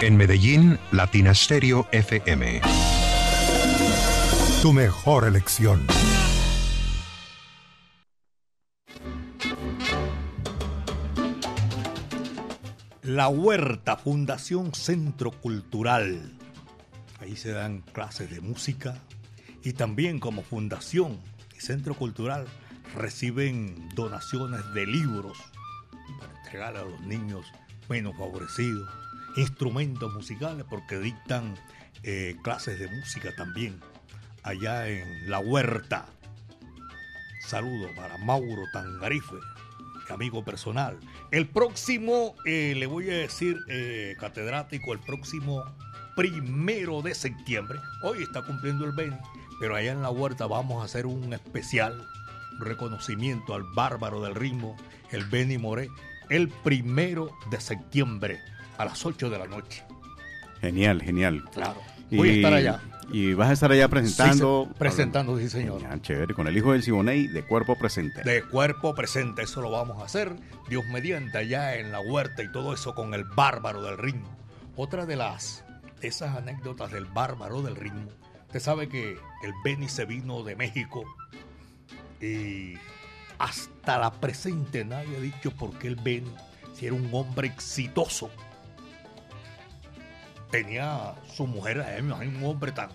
[0.00, 2.60] En Medellín, Latina Stereo FM.
[4.60, 5.86] Tu mejor elección.
[13.02, 16.32] La Huerta, Fundación Centro Cultural.
[17.20, 18.96] Ahí se dan clases de música
[19.62, 21.20] y también como fundación
[21.56, 22.46] y centro cultural
[22.94, 25.38] reciben donaciones de libros
[26.18, 27.46] para entregar a los niños
[27.88, 28.88] menos favorecidos,
[29.36, 31.54] instrumentos musicales porque dictan
[32.02, 33.80] eh, clases de música también
[34.42, 36.06] allá en La Huerta.
[37.46, 39.36] Saludo para Mauro Tangarife,
[40.10, 40.98] amigo personal.
[41.30, 45.64] El próximo, eh, le voy a decir, eh, catedrático, el próximo
[46.14, 47.78] primero de septiembre.
[48.02, 49.18] Hoy está cumpliendo el 20,
[49.60, 52.06] pero allá en la huerta vamos a hacer un especial
[52.60, 54.76] reconocimiento al bárbaro del ritmo,
[55.10, 55.88] el Benny Moré,
[56.30, 58.40] el primero de septiembre
[58.76, 59.84] a las 8 de la noche.
[60.60, 61.44] Genial, genial.
[61.52, 61.80] Claro.
[62.10, 62.80] Voy a estar allá.
[63.12, 64.66] Y vas a estar allá presentando.
[64.68, 65.80] Sí, presentando, sí, señor.
[65.80, 66.34] Genial, chévere.
[66.34, 68.22] Con el hijo del Siboney de cuerpo presente.
[68.22, 70.34] De cuerpo presente, eso lo vamos a hacer.
[70.68, 74.28] Dios mediante allá en la huerta y todo eso con el bárbaro del ritmo.
[74.76, 75.64] Otra de las
[76.00, 78.08] de esas anécdotas del bárbaro del ritmo.
[78.46, 81.04] Usted sabe que el Benny se vino de México
[82.20, 82.74] y
[83.38, 86.32] hasta la presente nadie ha dicho por qué el Benny,
[86.74, 88.30] si era un hombre exitoso,
[90.54, 92.88] tenía su mujer, eh, me un hombre tan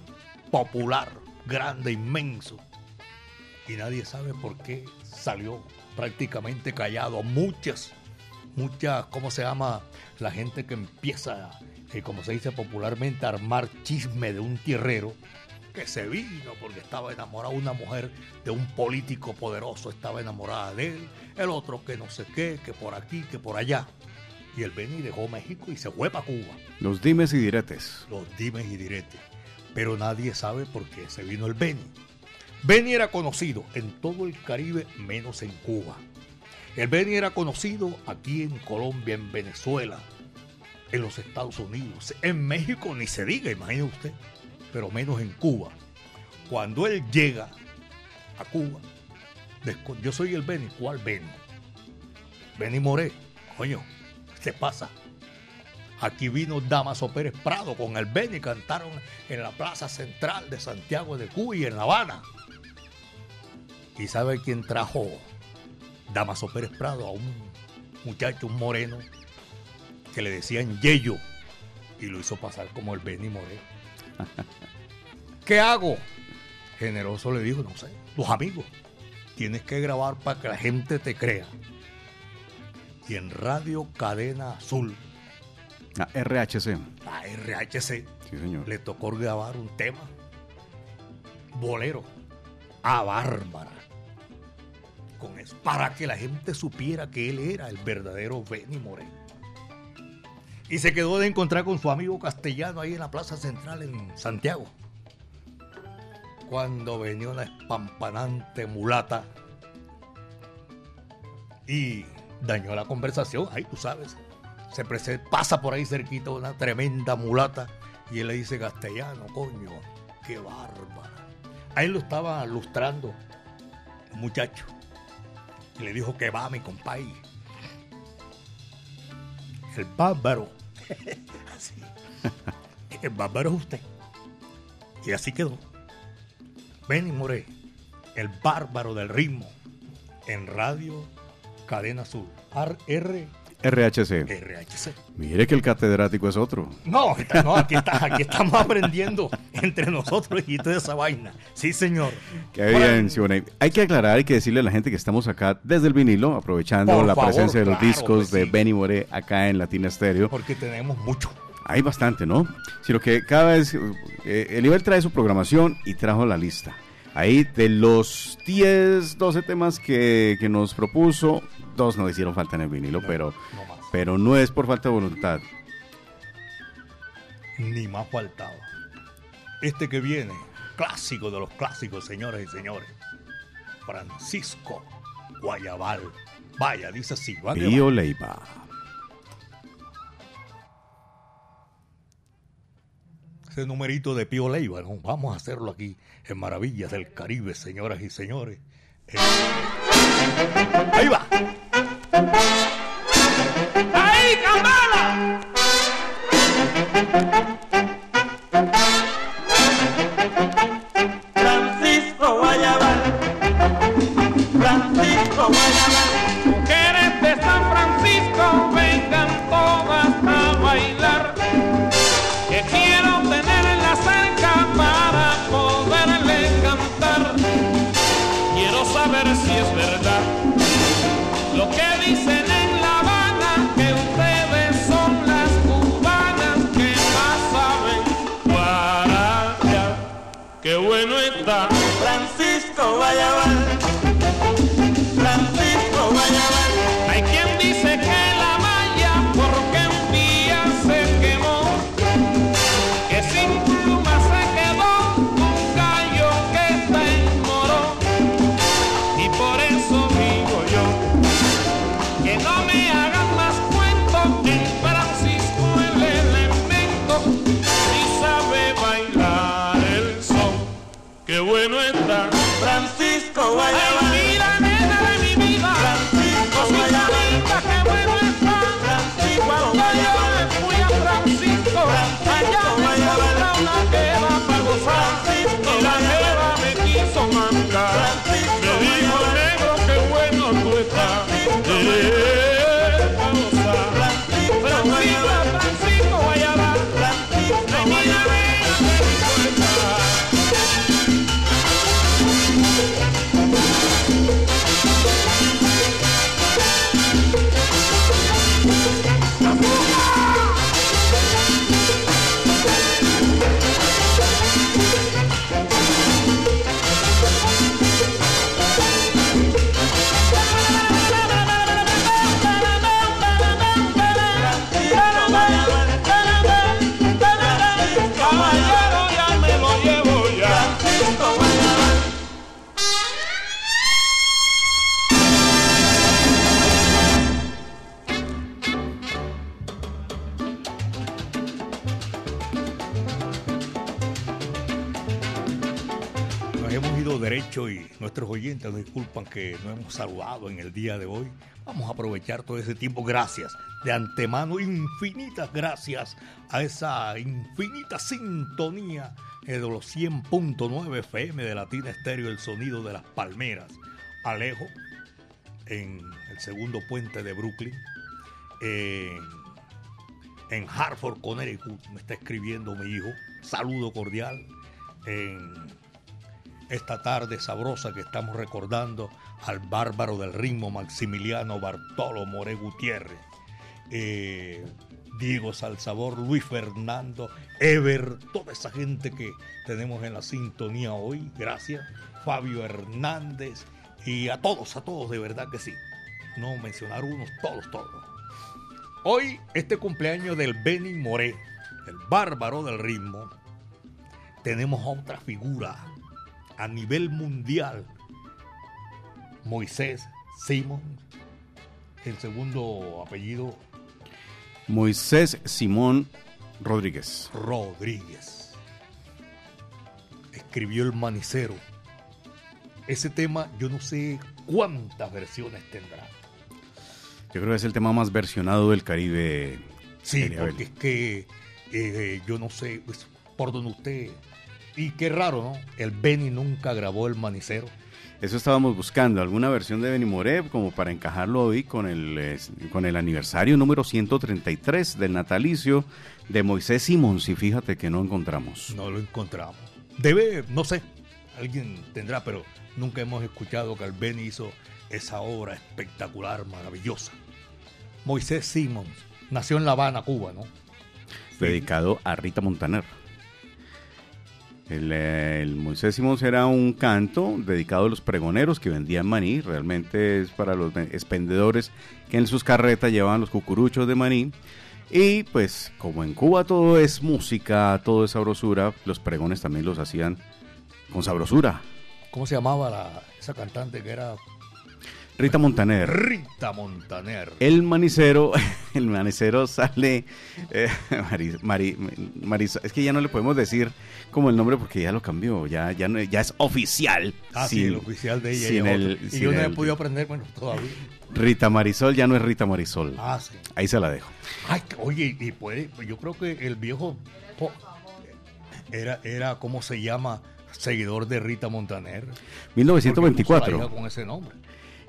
[0.49, 1.09] popular,
[1.45, 2.55] grande, inmenso.
[3.67, 5.61] Y nadie sabe por qué salió
[5.97, 7.21] prácticamente callado.
[7.21, 7.91] Muchas,
[8.55, 9.81] muchas, ¿cómo se llama?
[10.19, 11.51] La gente que empieza,
[11.91, 15.13] eh, como se dice popularmente, a armar chisme de un tierrero
[15.73, 18.09] que se vino porque estaba enamorado de una mujer
[18.45, 22.71] de un político poderoso, estaba enamorada de él, el otro que no sé qué, que
[22.71, 23.85] por aquí, que por allá.
[24.57, 28.05] Y el Beni dejó México y se fue para Cuba Los dimes y diretes.
[28.09, 29.19] los dimes y diretes.
[29.73, 31.79] Pero nadie sabe por qué se vino el Beni.
[32.63, 35.95] Beni era conocido en todo el Caribe menos en Cuba.
[36.75, 39.99] El Beni era conocido aquí en Colombia, en Venezuela,
[40.91, 44.11] en los Estados Unidos, en México ni se diga, imagine usted,
[44.73, 45.69] pero menos en Cuba.
[46.49, 47.49] Cuando él llega
[48.39, 48.79] a Cuba,
[50.01, 51.27] yo soy el Beni, ¿cuál Beni?
[52.57, 53.11] Beni Moré,
[53.57, 53.81] coño,
[54.39, 54.89] ¿qué te pasa?
[56.01, 58.89] Aquí vino Damaso Pérez Prado con el Beni, cantaron
[59.27, 62.21] en la Plaza Central de Santiago de Cuba y en La Habana.
[63.97, 65.09] ¿Y sabe quién trajo
[66.13, 67.05] Damaso Pérez Prado?
[67.05, 67.33] A un
[68.05, 68.97] muchacho, un moreno,
[70.15, 71.17] que le decían Yeyo,
[71.99, 73.61] y lo hizo pasar como el Beni Moreno.
[75.45, 75.97] ¿Qué hago?
[76.77, 78.63] Generoso le dijo, no sé, tus amigos,
[79.35, 81.45] tienes que grabar para que la gente te crea.
[83.09, 84.95] Y en Radio Cadena Azul,
[85.99, 86.77] Ah, RHC.
[87.03, 88.67] la RHC, Sí, señor.
[88.67, 89.99] le tocó grabar un tema,
[91.55, 92.03] bolero,
[92.83, 93.71] a Bárbara,
[95.17, 99.09] con eso, para que la gente supiera que él era el verdadero Benny Moreno.
[100.69, 104.15] Y se quedó de encontrar con su amigo castellano ahí en la Plaza Central en
[104.17, 104.67] Santiago.
[106.47, 109.23] Cuando venía una espampanante mulata
[111.67, 112.05] y
[112.41, 114.15] dañó la conversación, ahí tú sabes.
[114.71, 117.67] Se pasa por ahí cerquita una tremenda mulata
[118.11, 119.71] y él le dice castellano, coño,
[120.25, 121.27] qué bárbara.
[121.75, 123.13] Ahí lo estaba lustrando
[124.13, 124.65] un muchacho.
[125.79, 127.13] Y le dijo que va, mi compay.
[129.75, 130.49] El bárbaro.
[131.55, 131.81] Así.
[133.01, 133.79] El bárbaro es usted.
[135.05, 135.57] Y así quedó.
[136.89, 137.45] Benny Moré,
[138.15, 139.49] el bárbaro del ritmo,
[140.27, 141.07] en radio
[141.69, 142.25] Cadena Azul.
[142.87, 143.27] R
[143.61, 144.25] RHC.
[144.25, 144.93] RHC.
[145.17, 146.69] Mire que el catedrático es otro.
[146.85, 151.33] No, no, aquí, está- aquí estamos aprendiendo entre nosotros y toda esa vaina.
[151.53, 152.11] Sí, señor.
[152.53, 153.43] Qué bien, Siboney.
[153.59, 156.35] Hay que aclarar, hay que decirle a la gente que estamos acá desde el vinilo,
[156.35, 158.49] aprovechando la favor, presencia de los claro discos de sí.
[158.49, 160.29] Benny Moré acá en Latina Stereo.
[160.29, 161.29] Porque tenemos mucho.
[161.65, 162.47] Hay bastante, ¿no?
[162.81, 163.75] Sino que cada vez,
[164.25, 166.75] eh, el nivel trae su programación y trajo la lista.
[167.13, 171.41] Ahí de los 10, 12 temas que, que nos propuso,
[171.75, 174.95] dos no hicieron falta en el vinilo, pero, no pero no es por falta de
[174.95, 175.39] voluntad.
[177.57, 178.55] Ni más faltaba.
[179.61, 180.33] Este que viene,
[180.77, 182.87] clásico de los clásicos, señores y señores.
[183.85, 184.83] Francisco
[185.41, 186.01] Guayabal.
[186.59, 187.35] Vaya, dice así.
[187.55, 188.39] Pío Leiva.
[193.49, 194.97] Ese numerito de Pío Leiva, ¿no?
[195.01, 198.59] Vamos a hacerlo aquí en Maravillas del Caribe, señoras y señores.
[199.07, 199.17] Eh,
[200.93, 201.25] Ahí va.
[203.93, 205.39] ¡Ahí, Cambala!
[349.29, 351.29] Que no hemos saludado en el día de hoy.
[351.65, 353.03] Vamos a aprovechar todo ese tiempo.
[353.03, 353.55] Gracias.
[353.83, 356.17] De antemano, infinitas gracias
[356.49, 359.15] a esa infinita sintonía
[359.45, 363.71] de los 100.9 FM de Latina Estéreo, el sonido de las palmeras.
[364.23, 364.65] Alejo,
[365.67, 367.73] en el segundo puente de Brooklyn.
[368.61, 369.19] En,
[370.67, 373.09] Hartford, Connecticut, me está escribiendo mi hijo.
[373.41, 374.45] Saludo cordial.
[376.69, 379.09] Esta tarde sabrosa que estamos recordando
[379.45, 383.19] al bárbaro del ritmo Maximiliano Bartolo More Gutiérrez,
[383.91, 384.65] eh,
[385.19, 389.31] Diego Salsabor, Luis Fernando, Ever, toda esa gente que
[389.65, 391.83] tenemos en la sintonía hoy, gracias,
[392.23, 393.65] Fabio Hernández
[394.05, 395.73] y a todos, a todos, de verdad que sí,
[396.37, 397.89] no mencionar unos, todos, todos.
[399.03, 401.35] Hoy este cumpleaños del Benny Moré,
[401.87, 403.29] el bárbaro del ritmo,
[404.43, 405.77] tenemos a otra figura
[406.59, 407.87] a nivel mundial.
[409.45, 410.05] Moisés
[410.45, 410.81] Simon,
[412.05, 413.57] el segundo apellido
[414.67, 416.07] Moisés Simón
[416.61, 417.31] Rodríguez.
[417.33, 418.53] Rodríguez.
[420.31, 421.55] escribió el manicero.
[422.87, 426.07] Ese tema yo no sé cuántas versiones tendrá.
[427.33, 429.59] Yo creo que es el tema más versionado del Caribe.
[430.03, 431.27] Sí, porque es que
[431.71, 433.07] eh, yo no sé pues,
[433.37, 434.11] por donde usted...
[434.79, 435.57] Y qué raro, ¿no?
[435.77, 437.67] El Benny nunca grabó el manicero.
[438.21, 442.39] Eso estábamos buscando, alguna versión de Benny Moré como para encajarlo hoy con el, eh,
[442.71, 445.83] con el aniversario número 133 del natalicio
[446.29, 447.27] de Moisés Simons.
[447.27, 448.73] Y fíjate que no encontramos.
[448.73, 449.57] No lo encontramos.
[449.97, 450.81] Debe, no sé,
[451.37, 452.45] alguien tendrá, pero
[452.77, 454.49] nunca hemos escuchado que el Benny hizo
[454.89, 457.11] esa obra espectacular, maravillosa.
[458.05, 458.87] Moisés Simons
[459.29, 460.45] nació en La Habana, Cuba, ¿no?
[461.39, 462.83] dedicado a Rita Montaner.
[464.69, 470.21] El, eh, el Moisés era un canto dedicado a los pregoneros que vendían maní, realmente
[470.21, 471.71] es para los expendedores
[472.09, 474.31] que en sus carretas llevaban los cucuruchos de maní.
[474.91, 479.79] Y pues como en Cuba todo es música, todo es sabrosura, los pregones también los
[479.79, 480.17] hacían
[480.91, 481.61] con sabrosura.
[482.11, 484.15] ¿Cómo se llamaba la, esa cantante que era
[485.19, 485.89] Rita Montaner.
[485.89, 487.33] Rita Montaner?
[487.41, 488.31] El manicero,
[488.73, 490.05] el manicero sale,
[490.51, 490.69] eh,
[491.11, 491.77] Mari- Mari-
[492.23, 493.69] Maris- es que ya no le podemos decir
[494.11, 497.13] como el nombre porque ya lo cambió, ya, ya, no- ya es oficial.
[497.33, 498.47] Ah, sí, el oficial de ella.
[498.47, 500.69] sin y, el- y sin yo no he podido aprender, bueno, todavía.
[501.13, 502.95] Rita Marisol ya no es Rita Marisol.
[502.97, 503.33] Ah, sí.
[503.55, 504.09] Ahí se la dejo.
[504.47, 506.95] Ay, oye, y puede, yo creo que el viejo
[508.71, 510.21] era, era, ¿cómo se llama?
[510.51, 512.05] Seguidor de Rita Montaner.
[512.05, 513.57] Porque puso a la 1924.
[513.57, 514.35] hija con ese nombre.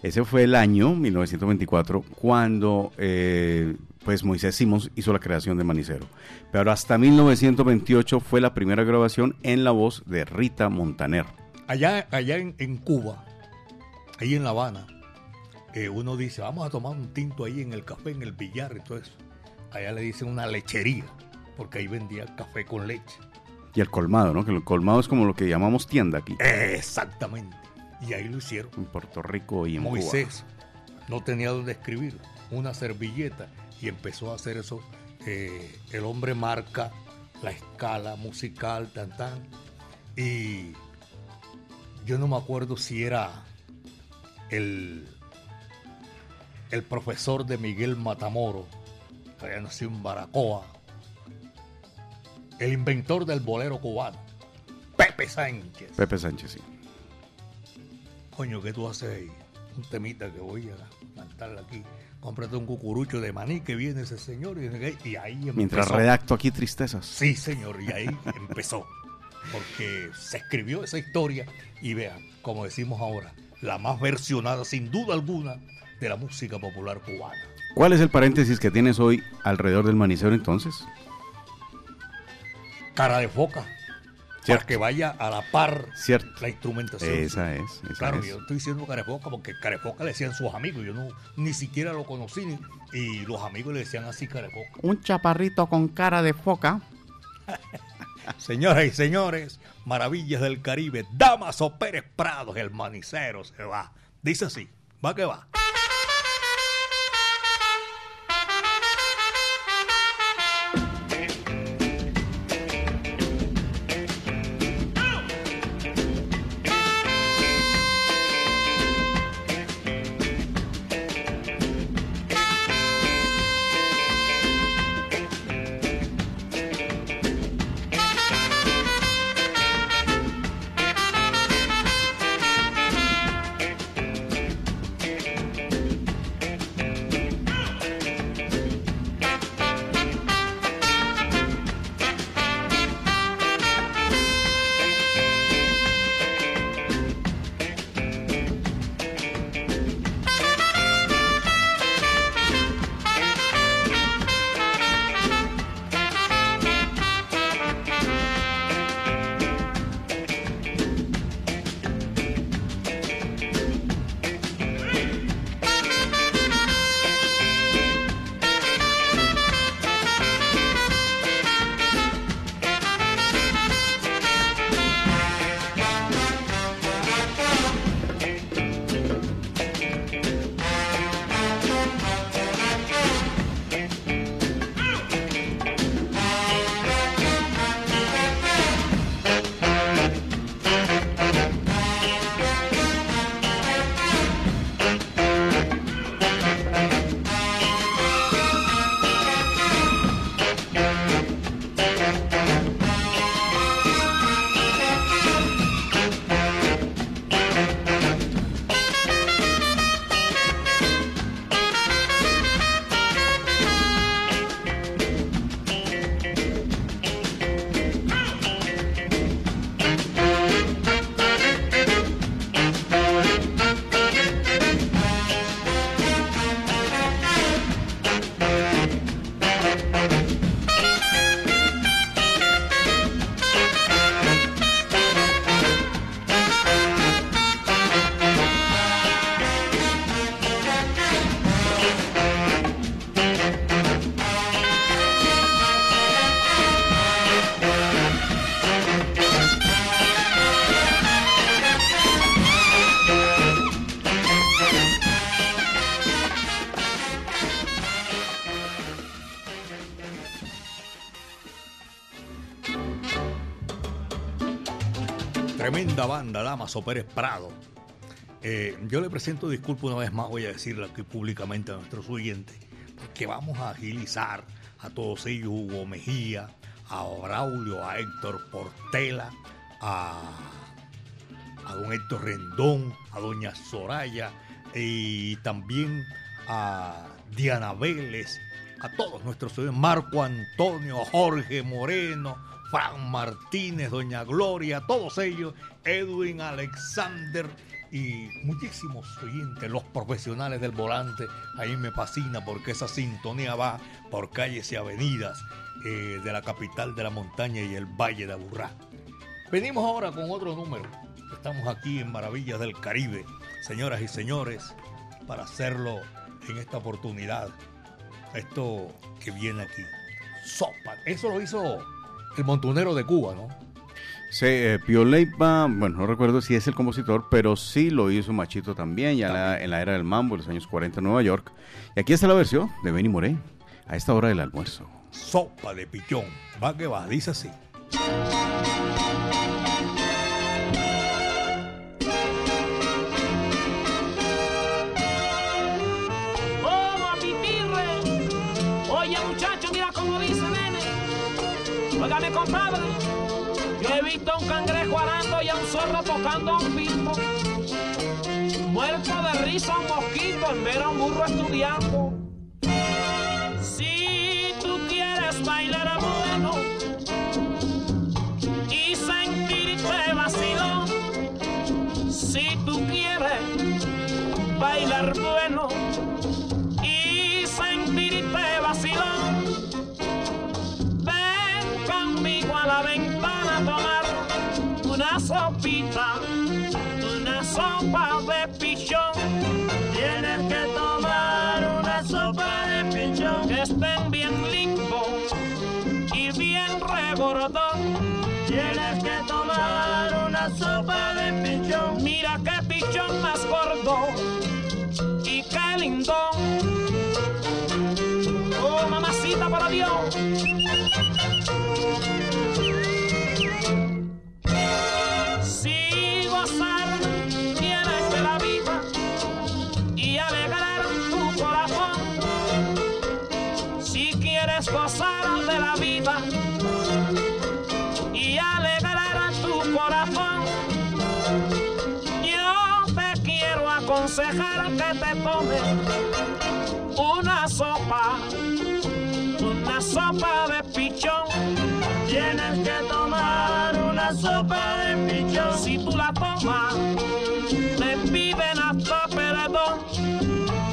[0.02, 6.06] Ese fue el año 1924 cuando eh, pues Moisés Simons hizo la creación de Manicero.
[6.50, 11.26] Pero hasta 1928 fue la primera grabación en la voz de Rita Montaner.
[11.66, 13.24] Allá, allá en, en Cuba,
[14.18, 14.86] ahí en La Habana,
[15.74, 18.74] eh, uno dice, vamos a tomar un tinto ahí en el café, en el billar
[18.76, 19.12] y todo eso.
[19.70, 21.04] Allá le dicen una lechería,
[21.56, 23.18] porque ahí vendía café con leche.
[23.74, 24.44] Y el colmado, ¿no?
[24.44, 26.36] Que el colmado es como lo que llamamos tienda aquí.
[26.40, 27.56] Exactamente.
[28.06, 28.70] Y ahí lo hicieron.
[28.76, 29.92] En Puerto Rico y en Cuba.
[29.92, 30.44] Moisés
[31.08, 32.18] no tenía donde escribir,
[32.50, 33.48] una servilleta,
[33.80, 34.82] y empezó a hacer eso.
[35.26, 36.90] eh, el hombre marca
[37.42, 39.46] la escala musical, tan tan.
[40.16, 40.72] Y
[42.06, 43.44] yo no me acuerdo si era
[44.50, 45.06] el,
[46.70, 48.66] el profesor de Miguel Matamoro,
[49.38, 50.64] que había nacido en Baracoa,
[52.58, 54.18] el inventor del bolero cubano,
[54.96, 55.92] Pepe Sánchez.
[55.96, 56.60] Pepe Sánchez, sí.
[58.40, 59.30] Coño, ¿qué tú haces ahí?
[59.76, 61.82] Un temita que voy a cantar aquí.
[62.20, 64.56] Cómprate un cucurucho de maní que viene ese señor.
[64.56, 65.56] Y, y ahí empezó.
[65.58, 67.04] Mientras redacto aquí tristezas.
[67.04, 68.06] Sí, señor, y ahí
[68.48, 68.86] empezó.
[69.52, 71.44] Porque se escribió esa historia
[71.82, 75.56] y vean, como decimos ahora, la más versionada, sin duda alguna,
[76.00, 77.36] de la música popular cubana.
[77.74, 80.82] ¿Cuál es el paréntesis que tienes hoy alrededor del manicero entonces?
[82.94, 83.66] Cara de foca.
[84.46, 86.28] Para que vaya a la par Cierto.
[86.40, 87.12] la instrumentación.
[87.12, 88.26] Esa es, esa claro, es.
[88.28, 90.84] yo estoy diciendo carefoca porque carefoca le decían sus amigos.
[90.84, 92.58] Yo no ni siquiera lo conocí ni-
[92.92, 94.70] y los amigos le decían así carefoca.
[94.82, 96.80] Un chaparrito con cara de foca.
[98.38, 103.92] Señoras y señores, maravillas del Caribe, Damaso Pérez Prados, el manicero se va.
[104.22, 104.68] Dice así,
[105.04, 105.48] va que va.
[266.78, 267.50] Pérez Prado.
[268.42, 272.08] Eh, yo le presento disculpas una vez más, voy a decirle aquí públicamente a nuestros
[272.08, 272.56] oyentes,
[272.96, 274.44] porque vamos a agilizar
[274.78, 276.48] a todos ellos, Hugo Mejía,
[276.88, 279.30] a Braulio, a Héctor Portela,
[279.80, 280.22] a,
[281.66, 284.30] a don Héctor Rendón, a doña Soraya
[284.74, 286.02] y también
[286.48, 288.38] a Diana Vélez,
[288.80, 292.38] a todos nuestros oyentes, Marco Antonio, Jorge Moreno,
[292.70, 295.54] Fran Martínez, doña Gloria, todos ellos,
[295.84, 297.48] Edwin Alexander
[297.90, 301.26] y muchísimos oyentes, los profesionales del volante,
[301.58, 305.42] ahí me fascina porque esa sintonía va por calles y avenidas
[305.84, 308.70] eh, de la capital de la montaña y el Valle de Aburrá.
[309.50, 310.88] Venimos ahora con otro número.
[311.32, 313.24] Estamos aquí en Maravillas del Caribe,
[313.62, 314.74] señoras y señores,
[315.26, 316.00] para hacerlo
[316.48, 317.48] en esta oportunidad.
[318.34, 319.82] Esto que viene aquí.
[320.44, 320.94] Sopa.
[321.06, 321.84] Eso lo hizo
[322.36, 323.48] el montunero de Cuba, ¿no?
[324.30, 328.32] Sí, eh, Pío Leiva, bueno, no recuerdo si es el compositor, pero sí lo hizo
[328.32, 331.22] Machito también, ya la- en la era del mambo, en los años 40 en Nueva
[331.22, 331.50] York.
[331.96, 333.36] Y aquí está la versión de Benny Moré,
[333.88, 334.88] a esta hora del almuerzo.
[335.10, 336.24] Sopa de pichón.
[336.62, 337.50] Va que va, dice así.
[354.12, 357.12] Visto a un cangrejo arando y a un zorro tocando un pito.
[358.70, 362.12] Muerto de risa un mosquito en ver a un burro estudiando.
[363.62, 366.52] Si tú quieres bailar bueno
[368.68, 370.86] y sentirte vacilón,
[372.10, 373.86] si tú quieres
[374.58, 375.68] bailar bueno
[376.82, 379.39] y sentirte vacilón.
[387.90, 389.12] Sopa de pichón.
[389.92, 393.48] Tienes que tomar una sopa de pichón.
[393.48, 395.32] Que estén bien limpios
[396.14, 397.78] y bien regordón.
[398.46, 402.02] Tienes que tomar una sopa de pichón.
[402.02, 404.08] Mira qué pichón más gordo
[405.24, 406.14] y qué lindo.
[408.62, 410.16] Oh, mamacita, para Dios.
[434.92, 435.12] Te
[436.96, 438.18] una sopa,
[439.40, 441.28] una sopa de pichón.
[442.08, 445.58] Tienes que tomar una sopa de pichón.
[445.58, 446.74] Si tú la tomas,
[447.78, 449.78] te piden hasta perdón.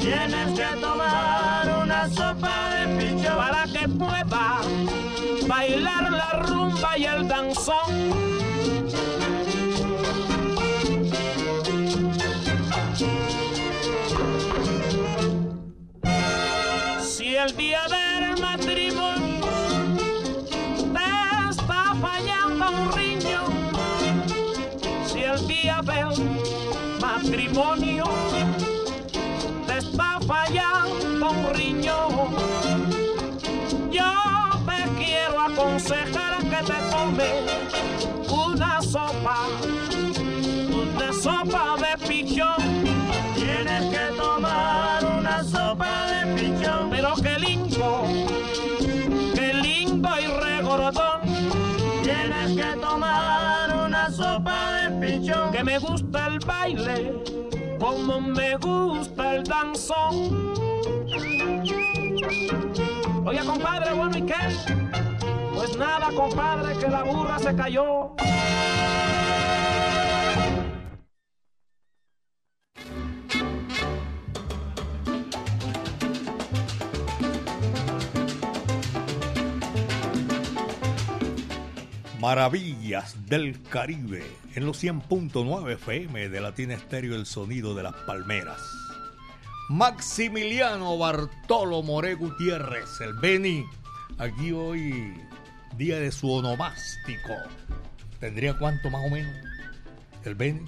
[0.00, 7.28] Tienes que tomar una sopa de pichón para que puedas bailar la rumba y el
[7.28, 8.27] danzón.
[17.38, 19.46] El día del matrimonio
[20.92, 23.44] te está fallando un riño,
[25.06, 28.04] si el día del matrimonio
[29.68, 32.34] te está fallando un riñón,
[33.92, 34.12] yo
[34.66, 37.32] te quiero aconsejar que te tomes
[38.28, 39.46] una sopa,
[55.58, 57.12] Que me gusta el baile,
[57.80, 60.54] como me gusta el danzón.
[63.26, 64.36] Oye, compadre, bueno, ¿y qué?
[65.52, 68.14] Pues nada, compadre, que la burra se cayó.
[82.18, 88.60] Maravillas del Caribe en los 100.9 FM de Latina Estéreo El Sonido de las Palmeras.
[89.68, 93.64] Maximiliano Bartolo More Gutiérrez, el Beni,
[94.18, 95.14] aquí hoy
[95.76, 97.34] día de su onomástico.
[98.18, 99.32] ¿Tendría cuánto más o menos?
[100.24, 100.62] El Beni.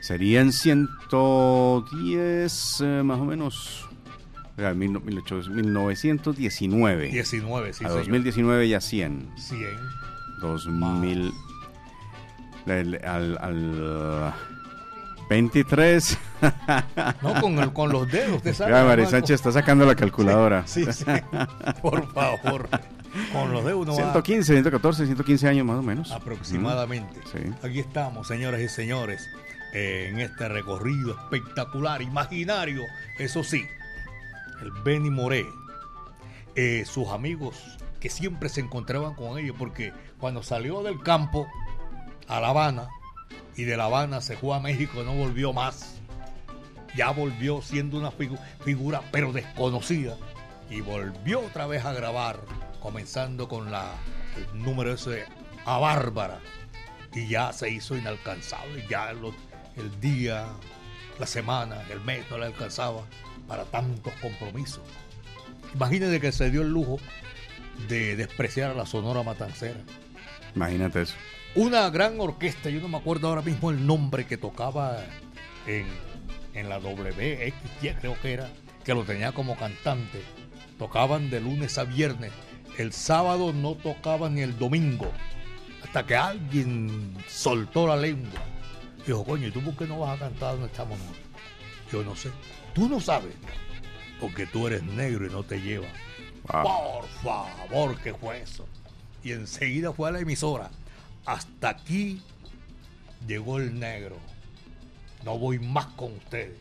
[0.00, 3.84] Serían 110 eh, más o menos.
[4.58, 7.08] Oiga, mil no- mil ocho- 1919.
[7.10, 7.98] 19, sí, A señor.
[8.04, 9.28] 2019 ya 100.
[9.36, 9.60] 100.
[10.40, 11.32] 2000.
[12.66, 14.34] del- al, al
[15.30, 16.18] 23.
[17.22, 18.42] No, con, el- con los dedos.
[18.58, 19.06] Ya, María.
[19.06, 20.66] Sánchez está sacando la calculadora.
[20.66, 21.04] Sí, sí.
[21.82, 22.68] Por favor.
[23.32, 26.12] Con los dedos va 115, 114, 115 años más o menos.
[26.12, 27.20] aproximadamente.
[27.32, 27.38] Sí.
[27.66, 29.26] Aquí estamos, señoras y señores,
[29.72, 32.82] eh, en este recorrido espectacular, imaginario,
[33.18, 33.64] eso sí,
[34.60, 35.46] el Benny Moré,
[36.56, 41.46] eh, sus amigos que siempre se encontraban con ellos, porque cuando salió del campo
[42.28, 42.88] a La Habana
[43.56, 45.94] y de La Habana se fue a México, no volvió más.
[46.94, 50.16] Ya volvió siendo una figu- figura, pero desconocida,
[50.70, 52.40] y volvió otra vez a grabar,
[52.80, 53.92] comenzando con la,
[54.36, 55.24] el número ese
[55.64, 56.38] a Bárbara
[57.14, 58.86] y ya se hizo inalcanzable.
[58.88, 60.46] Ya el día,
[61.18, 63.02] la semana, el mes no le alcanzaba
[63.48, 64.82] para tantos compromisos.
[65.74, 66.98] Imagínense que se dio el lujo
[67.88, 69.80] de despreciar a la Sonora Matancera.
[70.54, 71.14] Imagínate eso.
[71.54, 74.98] Una gran orquesta, yo no me acuerdo ahora mismo el nombre que tocaba
[75.66, 75.86] en,
[76.54, 78.50] en la WXY, creo que era,
[78.84, 80.22] que lo tenía como cantante.
[80.78, 82.32] Tocaban de lunes a viernes.
[82.76, 85.10] El sábado no tocaban ni el domingo.
[85.82, 88.40] Hasta que alguien soltó la lengua.
[89.06, 91.24] Dijo, coño, ¿y tú por qué no vas a cantar donde estamos nosotros?
[91.90, 92.30] Yo no sé.
[92.74, 93.34] Tú no sabes.
[94.20, 95.90] Porque tú eres negro y no te llevan.
[96.52, 96.62] Wow.
[96.62, 98.66] Por favor, ¿qué fue eso?
[99.22, 100.70] Y enseguida fue a la emisora.
[101.24, 102.22] Hasta aquí
[103.26, 104.16] llegó el negro.
[105.24, 106.56] No voy más con ustedes.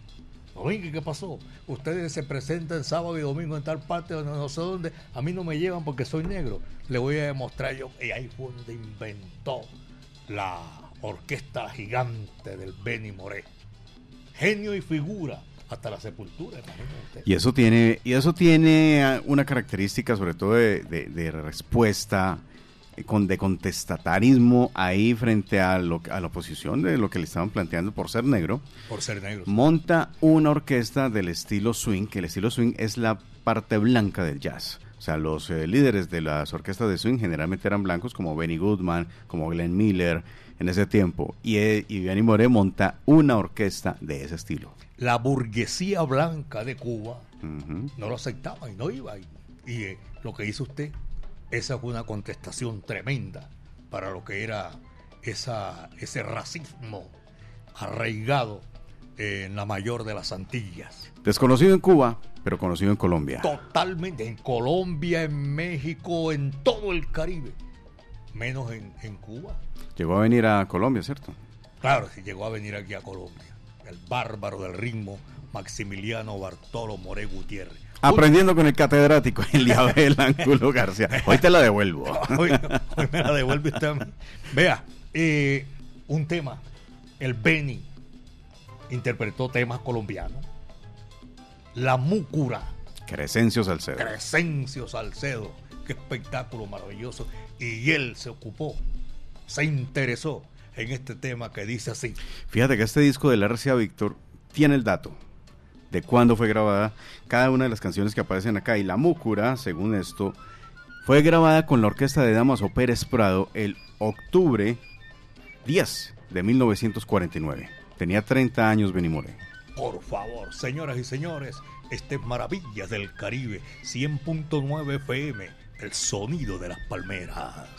[0.56, 1.38] Oye, ¿qué pasó?
[1.68, 4.94] Ustedes se presentan sábado y domingo en tal parte no sé dónde.
[5.14, 6.62] A mí no me llevan porque soy negro.
[6.88, 7.92] Le voy a demostrar yo.
[8.02, 9.62] Y ahí fue donde inventó
[10.30, 10.62] la
[11.02, 13.44] orquesta gigante del Benny Moré.
[14.34, 17.22] Genio y figura hasta la sepultura, usted.
[17.26, 22.38] Y eso tiene, y eso tiene ah, una característica sobre todo de, de- de respuesta,
[22.98, 27.26] eh, con, de contestatarismo ahí frente a, lo, a la oposición de lo que le
[27.26, 28.62] estaban planteando por ser negro.
[28.90, 29.44] Por ser negro.
[29.48, 34.40] Monta una orquesta del estilo swing, que el estilo swing es la parte blanca del
[34.40, 34.80] jazz.
[34.98, 38.58] O sea, los eh, líderes de las orquestas de swing generalmente eran blancos como Benny
[38.58, 40.24] Goodman, como Glenn Miller
[40.60, 41.36] en ese tiempo.
[41.44, 44.74] Y, y Benny Moré monta una orquesta de ese estilo.
[44.98, 49.18] La burguesía blanca de Cuba no lo aceptaba y no iba.
[49.18, 49.26] Y,
[49.68, 50.92] y, eh, lo que hizo usted,
[51.52, 53.50] esa fue una contestación tremenda
[53.90, 54.72] para lo que era
[55.24, 57.10] esa, ese racismo
[57.76, 58.62] arraigado
[59.18, 61.12] en la mayor de las Antillas.
[61.24, 63.42] Desconocido en Cuba, pero conocido en Colombia.
[63.42, 67.52] Totalmente, en Colombia, en México, en todo el Caribe,
[68.36, 69.56] menos en, en Cuba.
[69.98, 71.34] Llegó a venir a Colombia, ¿cierto?
[71.82, 73.56] Claro, si llegó a venir aquí a Colombia,
[73.88, 75.18] el bárbaro del ritmo
[75.54, 77.80] Maximiliano Bartolo More Gutiérrez.
[78.02, 81.10] Aprendiendo con el catedrático Eliabel Ángulo García.
[81.26, 82.04] Hoy te la devuelvo.
[82.38, 82.52] Hoy,
[82.98, 84.06] hoy me la devuelve usted a mí.
[84.54, 84.84] Vea,
[85.14, 85.66] eh,
[86.08, 86.62] un tema.
[87.20, 87.82] El Beni
[88.92, 90.46] interpretó temas colombianos.
[91.74, 92.64] La Múcura,
[93.08, 93.98] Crescencio Salcedo.
[93.98, 95.52] Crescencio Salcedo.
[95.86, 97.28] Qué espectáculo maravilloso.
[97.60, 98.76] Y él se ocupó,
[99.48, 100.44] se interesó
[100.76, 102.14] en este tema que dice así.
[102.48, 104.16] Fíjate que este disco del RCA Víctor
[104.52, 105.16] tiene el dato
[105.92, 106.94] de cuándo fue grabada
[107.28, 108.78] cada una de las canciones que aparecen acá.
[108.78, 110.34] Y La Múcura, según esto,
[111.06, 114.78] fue grabada con la orquesta de Damaso Pérez Prado el octubre
[115.66, 117.70] 10 de 1949.
[117.98, 119.36] Tenía 30 años Benny Moré.
[119.76, 121.58] Por favor, señoras y señores,
[121.92, 125.50] este es Maravillas del Caribe, 100.9 FM,
[125.80, 127.70] el sonido de las palmeras.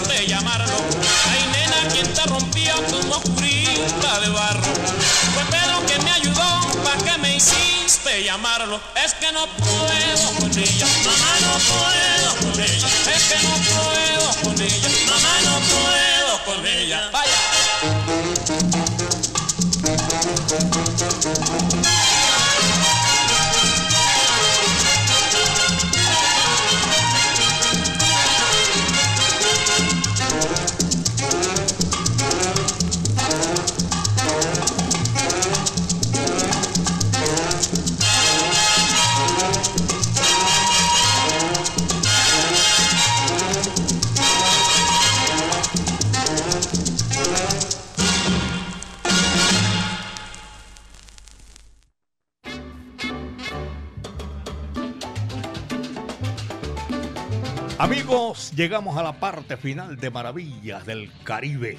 [0.00, 0.74] Llamarlo?
[1.30, 4.62] Ay nena, quien te rompió tu mucurita de barro?
[5.34, 8.80] Fue Pedro que me ayudó, ¿pa' que me hiciste llamarlo?
[9.04, 14.42] Es que no puedo con ella, mamá no puedo con ella, es que no puedo
[14.42, 17.10] con ella, mamá no puedo con ella.
[17.12, 18.41] Vaya.
[58.54, 61.78] Llegamos a la parte final de Maravillas del Caribe.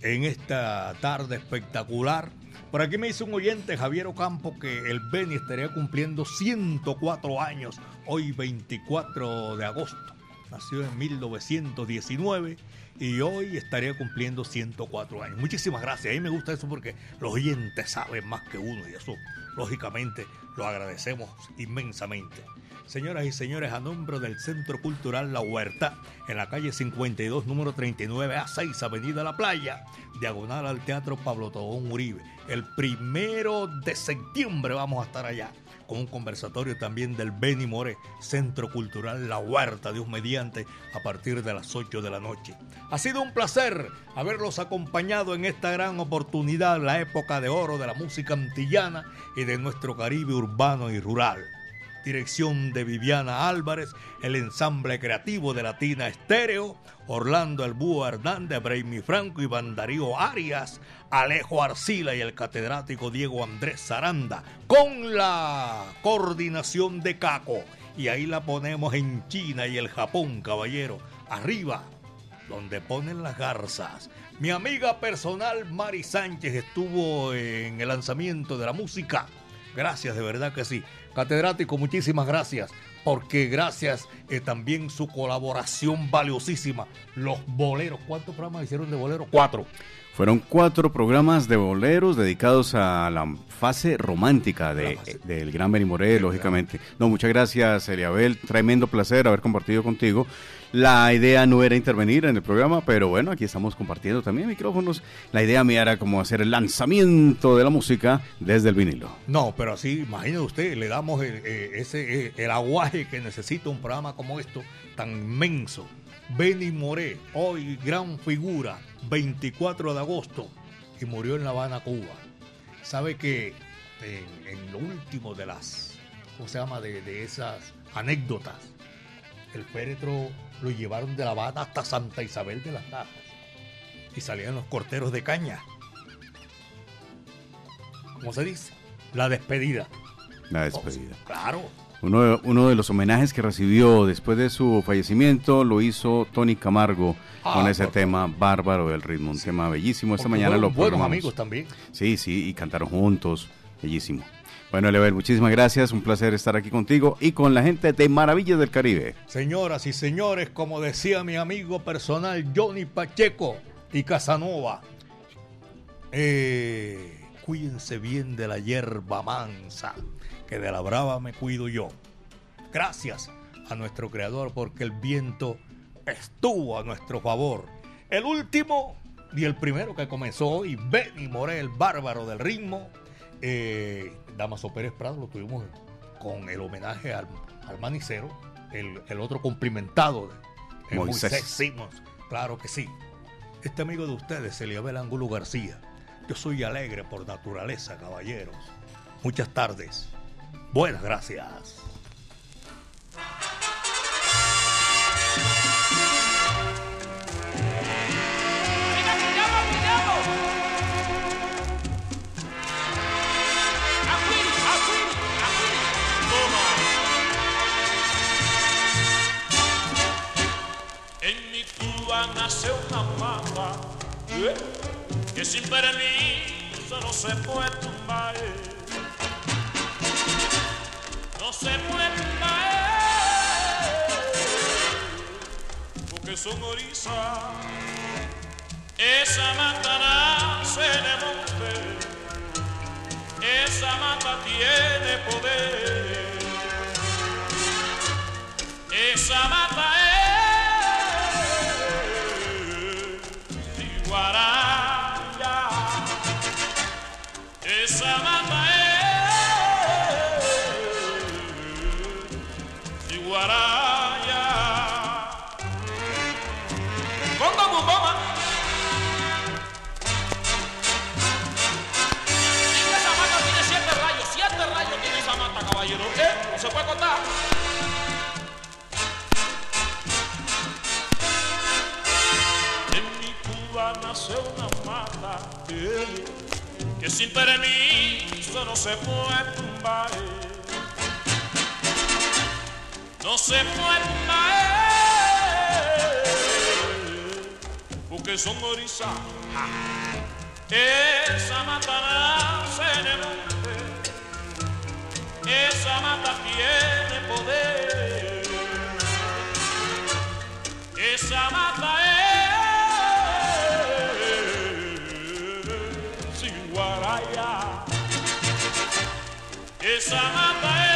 [0.00, 2.30] En esta tarde espectacular.
[2.70, 7.76] Por aquí me hizo un oyente, Javier Ocampo, que el Beni estaría cumpliendo 104 años,
[8.06, 10.14] hoy 24 de agosto.
[10.50, 12.56] Nació en 1919
[12.98, 15.38] y hoy estaría cumpliendo 104 años.
[15.38, 16.12] Muchísimas gracias.
[16.12, 19.14] A mí me gusta eso porque los oyentes saben más que uno y eso,
[19.56, 20.26] lógicamente,
[20.56, 22.42] lo agradecemos inmensamente.
[22.86, 27.72] Señoras y señores, a nombre del Centro Cultural La Huerta, en la calle 52, número
[27.72, 29.84] 39 a 6, Avenida La Playa,
[30.20, 32.22] diagonal al Teatro Pablo Tobón Uribe.
[32.48, 35.50] El primero de septiembre vamos a estar allá
[35.88, 40.64] con un conversatorio también del Beni More, Centro Cultural La Huerta, Dios mediante,
[40.94, 42.54] a partir de las 8 de la noche.
[42.90, 47.88] Ha sido un placer haberlos acompañado en esta gran oportunidad, la época de oro de
[47.88, 51.44] la música antillana y de nuestro Caribe urbano y rural
[52.06, 53.92] dirección de Viviana Álvarez,
[54.22, 56.76] el ensamble creativo de Latina Estéreo,
[57.08, 60.80] Orlando El Búho Hernández, Braimi Franco y Darío Arias,
[61.10, 67.64] Alejo Arcila y el catedrático Diego Andrés Zaranda, con la coordinación de Caco.
[67.96, 70.98] Y ahí la ponemos en China y el Japón, caballero.
[71.28, 71.82] Arriba,
[72.48, 74.10] donde ponen las garzas.
[74.38, 79.26] Mi amiga personal Mari Sánchez estuvo en el lanzamiento de la música.
[79.74, 80.84] Gracias, de verdad que sí.
[81.16, 82.70] Catedrático, muchísimas gracias,
[83.02, 86.88] porque gracias eh, también su colaboración valiosísima.
[87.14, 89.26] Los boleros, ¿cuántos programas hicieron de boleros?
[89.30, 89.64] Cuatro.
[90.16, 96.80] Fueron cuatro programas de boleros dedicados a la fase romántica de, del Gran Benimoré, lógicamente.
[96.98, 98.38] No, muchas gracias, Eliabel.
[98.38, 100.26] Tremendo placer haber compartido contigo.
[100.72, 105.02] La idea no era intervenir en el programa, pero bueno, aquí estamos compartiendo también micrófonos.
[105.32, 109.10] La idea mía era como hacer el lanzamiento de la música desde el vinilo.
[109.26, 113.68] No, pero así, imagínese usted, le damos el, eh, ese, eh, el aguaje que necesita
[113.68, 114.62] un programa como esto,
[114.94, 115.86] tan inmenso.
[116.30, 120.50] Benny Moré, hoy gran figura, 24 de agosto,
[121.00, 122.14] y murió en La Habana, Cuba.
[122.82, 123.54] Sabe que
[124.02, 125.94] en, en lo último de las,
[126.36, 126.80] ¿cómo se llama?
[126.80, 128.56] De, de esas anécdotas,
[129.54, 130.30] el féretro
[130.62, 133.08] lo llevaron de La Habana hasta Santa Isabel de las Lajas
[134.16, 135.60] y salían los corteros de caña.
[138.14, 138.72] ¿Cómo se dice?
[139.14, 139.86] La despedida.
[140.50, 141.14] La despedida.
[141.22, 141.85] Oh, claro.
[142.02, 146.54] Uno de, uno de los homenajes que recibió después de su fallecimiento lo hizo Tony
[146.56, 150.14] Camargo Ah, con ese tema Bárbaro del Ritmo, un tema bellísimo.
[150.14, 151.06] Esta Porque mañana lo buenos programamos.
[151.06, 151.66] amigos también.
[151.92, 153.48] Sí, sí, y cantaron juntos,
[153.82, 154.22] bellísimo.
[154.72, 158.58] Bueno, Lever, muchísimas gracias, un placer estar aquí contigo y con la gente de Maravillas
[158.58, 159.14] del Caribe.
[159.26, 163.56] Señoras y señores, como decía mi amigo personal Johnny Pacheco
[163.92, 164.82] y Casanova,
[166.12, 169.94] eh, cuídense bien de la hierba mansa,
[170.46, 171.88] que de la brava me cuido yo.
[172.72, 173.30] Gracias
[173.68, 175.58] a nuestro creador porque el viento
[176.06, 177.66] estuvo a nuestro favor.
[178.10, 178.96] El último
[179.34, 182.88] y el primero que comenzó hoy, Benny Moré, el bárbaro del ritmo.
[183.42, 185.64] Eh, Damaso Pérez Prado lo tuvimos
[186.20, 187.28] con el homenaje al,
[187.66, 188.28] al manicero,
[188.72, 190.28] el, el otro cumplimentado
[190.90, 191.32] de Moisés.
[191.32, 192.02] Moisés Simons.
[192.28, 192.88] Claro que sí.
[193.62, 195.80] Este amigo de ustedes, Eliabel Angulo García.
[196.28, 198.56] Yo soy alegre por naturaleza, caballeros.
[199.22, 200.08] Muchas tardes.
[200.76, 201.82] Buenas gracias.
[222.34, 223.72] Nace una mata
[224.30, 224.54] eh,
[225.34, 228.34] que sin permiso no se puede tumbar.
[231.60, 231.78] Se eh,
[236.10, 237.38] porque son orizas.
[238.98, 241.72] Esa mata nace de monte,
[243.64, 246.36] esa mata tiene poder.
[249.12, 250.36] Esa mata es
[254.04, 255.56] Iguaraya.
[257.64, 258.45] Esa mata
[287.16, 290.10] sin permiso no se puede tumbar.
[293.24, 294.76] No se puede tumbar
[298.10, 299.08] porque son orizas.
[300.68, 303.74] Esa mata nace en el monte,
[305.68, 308.42] esa mata tiene poder.
[311.14, 312.05] Esa mata es
[316.72, 317.84] guaraya.
[319.80, 320.95] Esa mata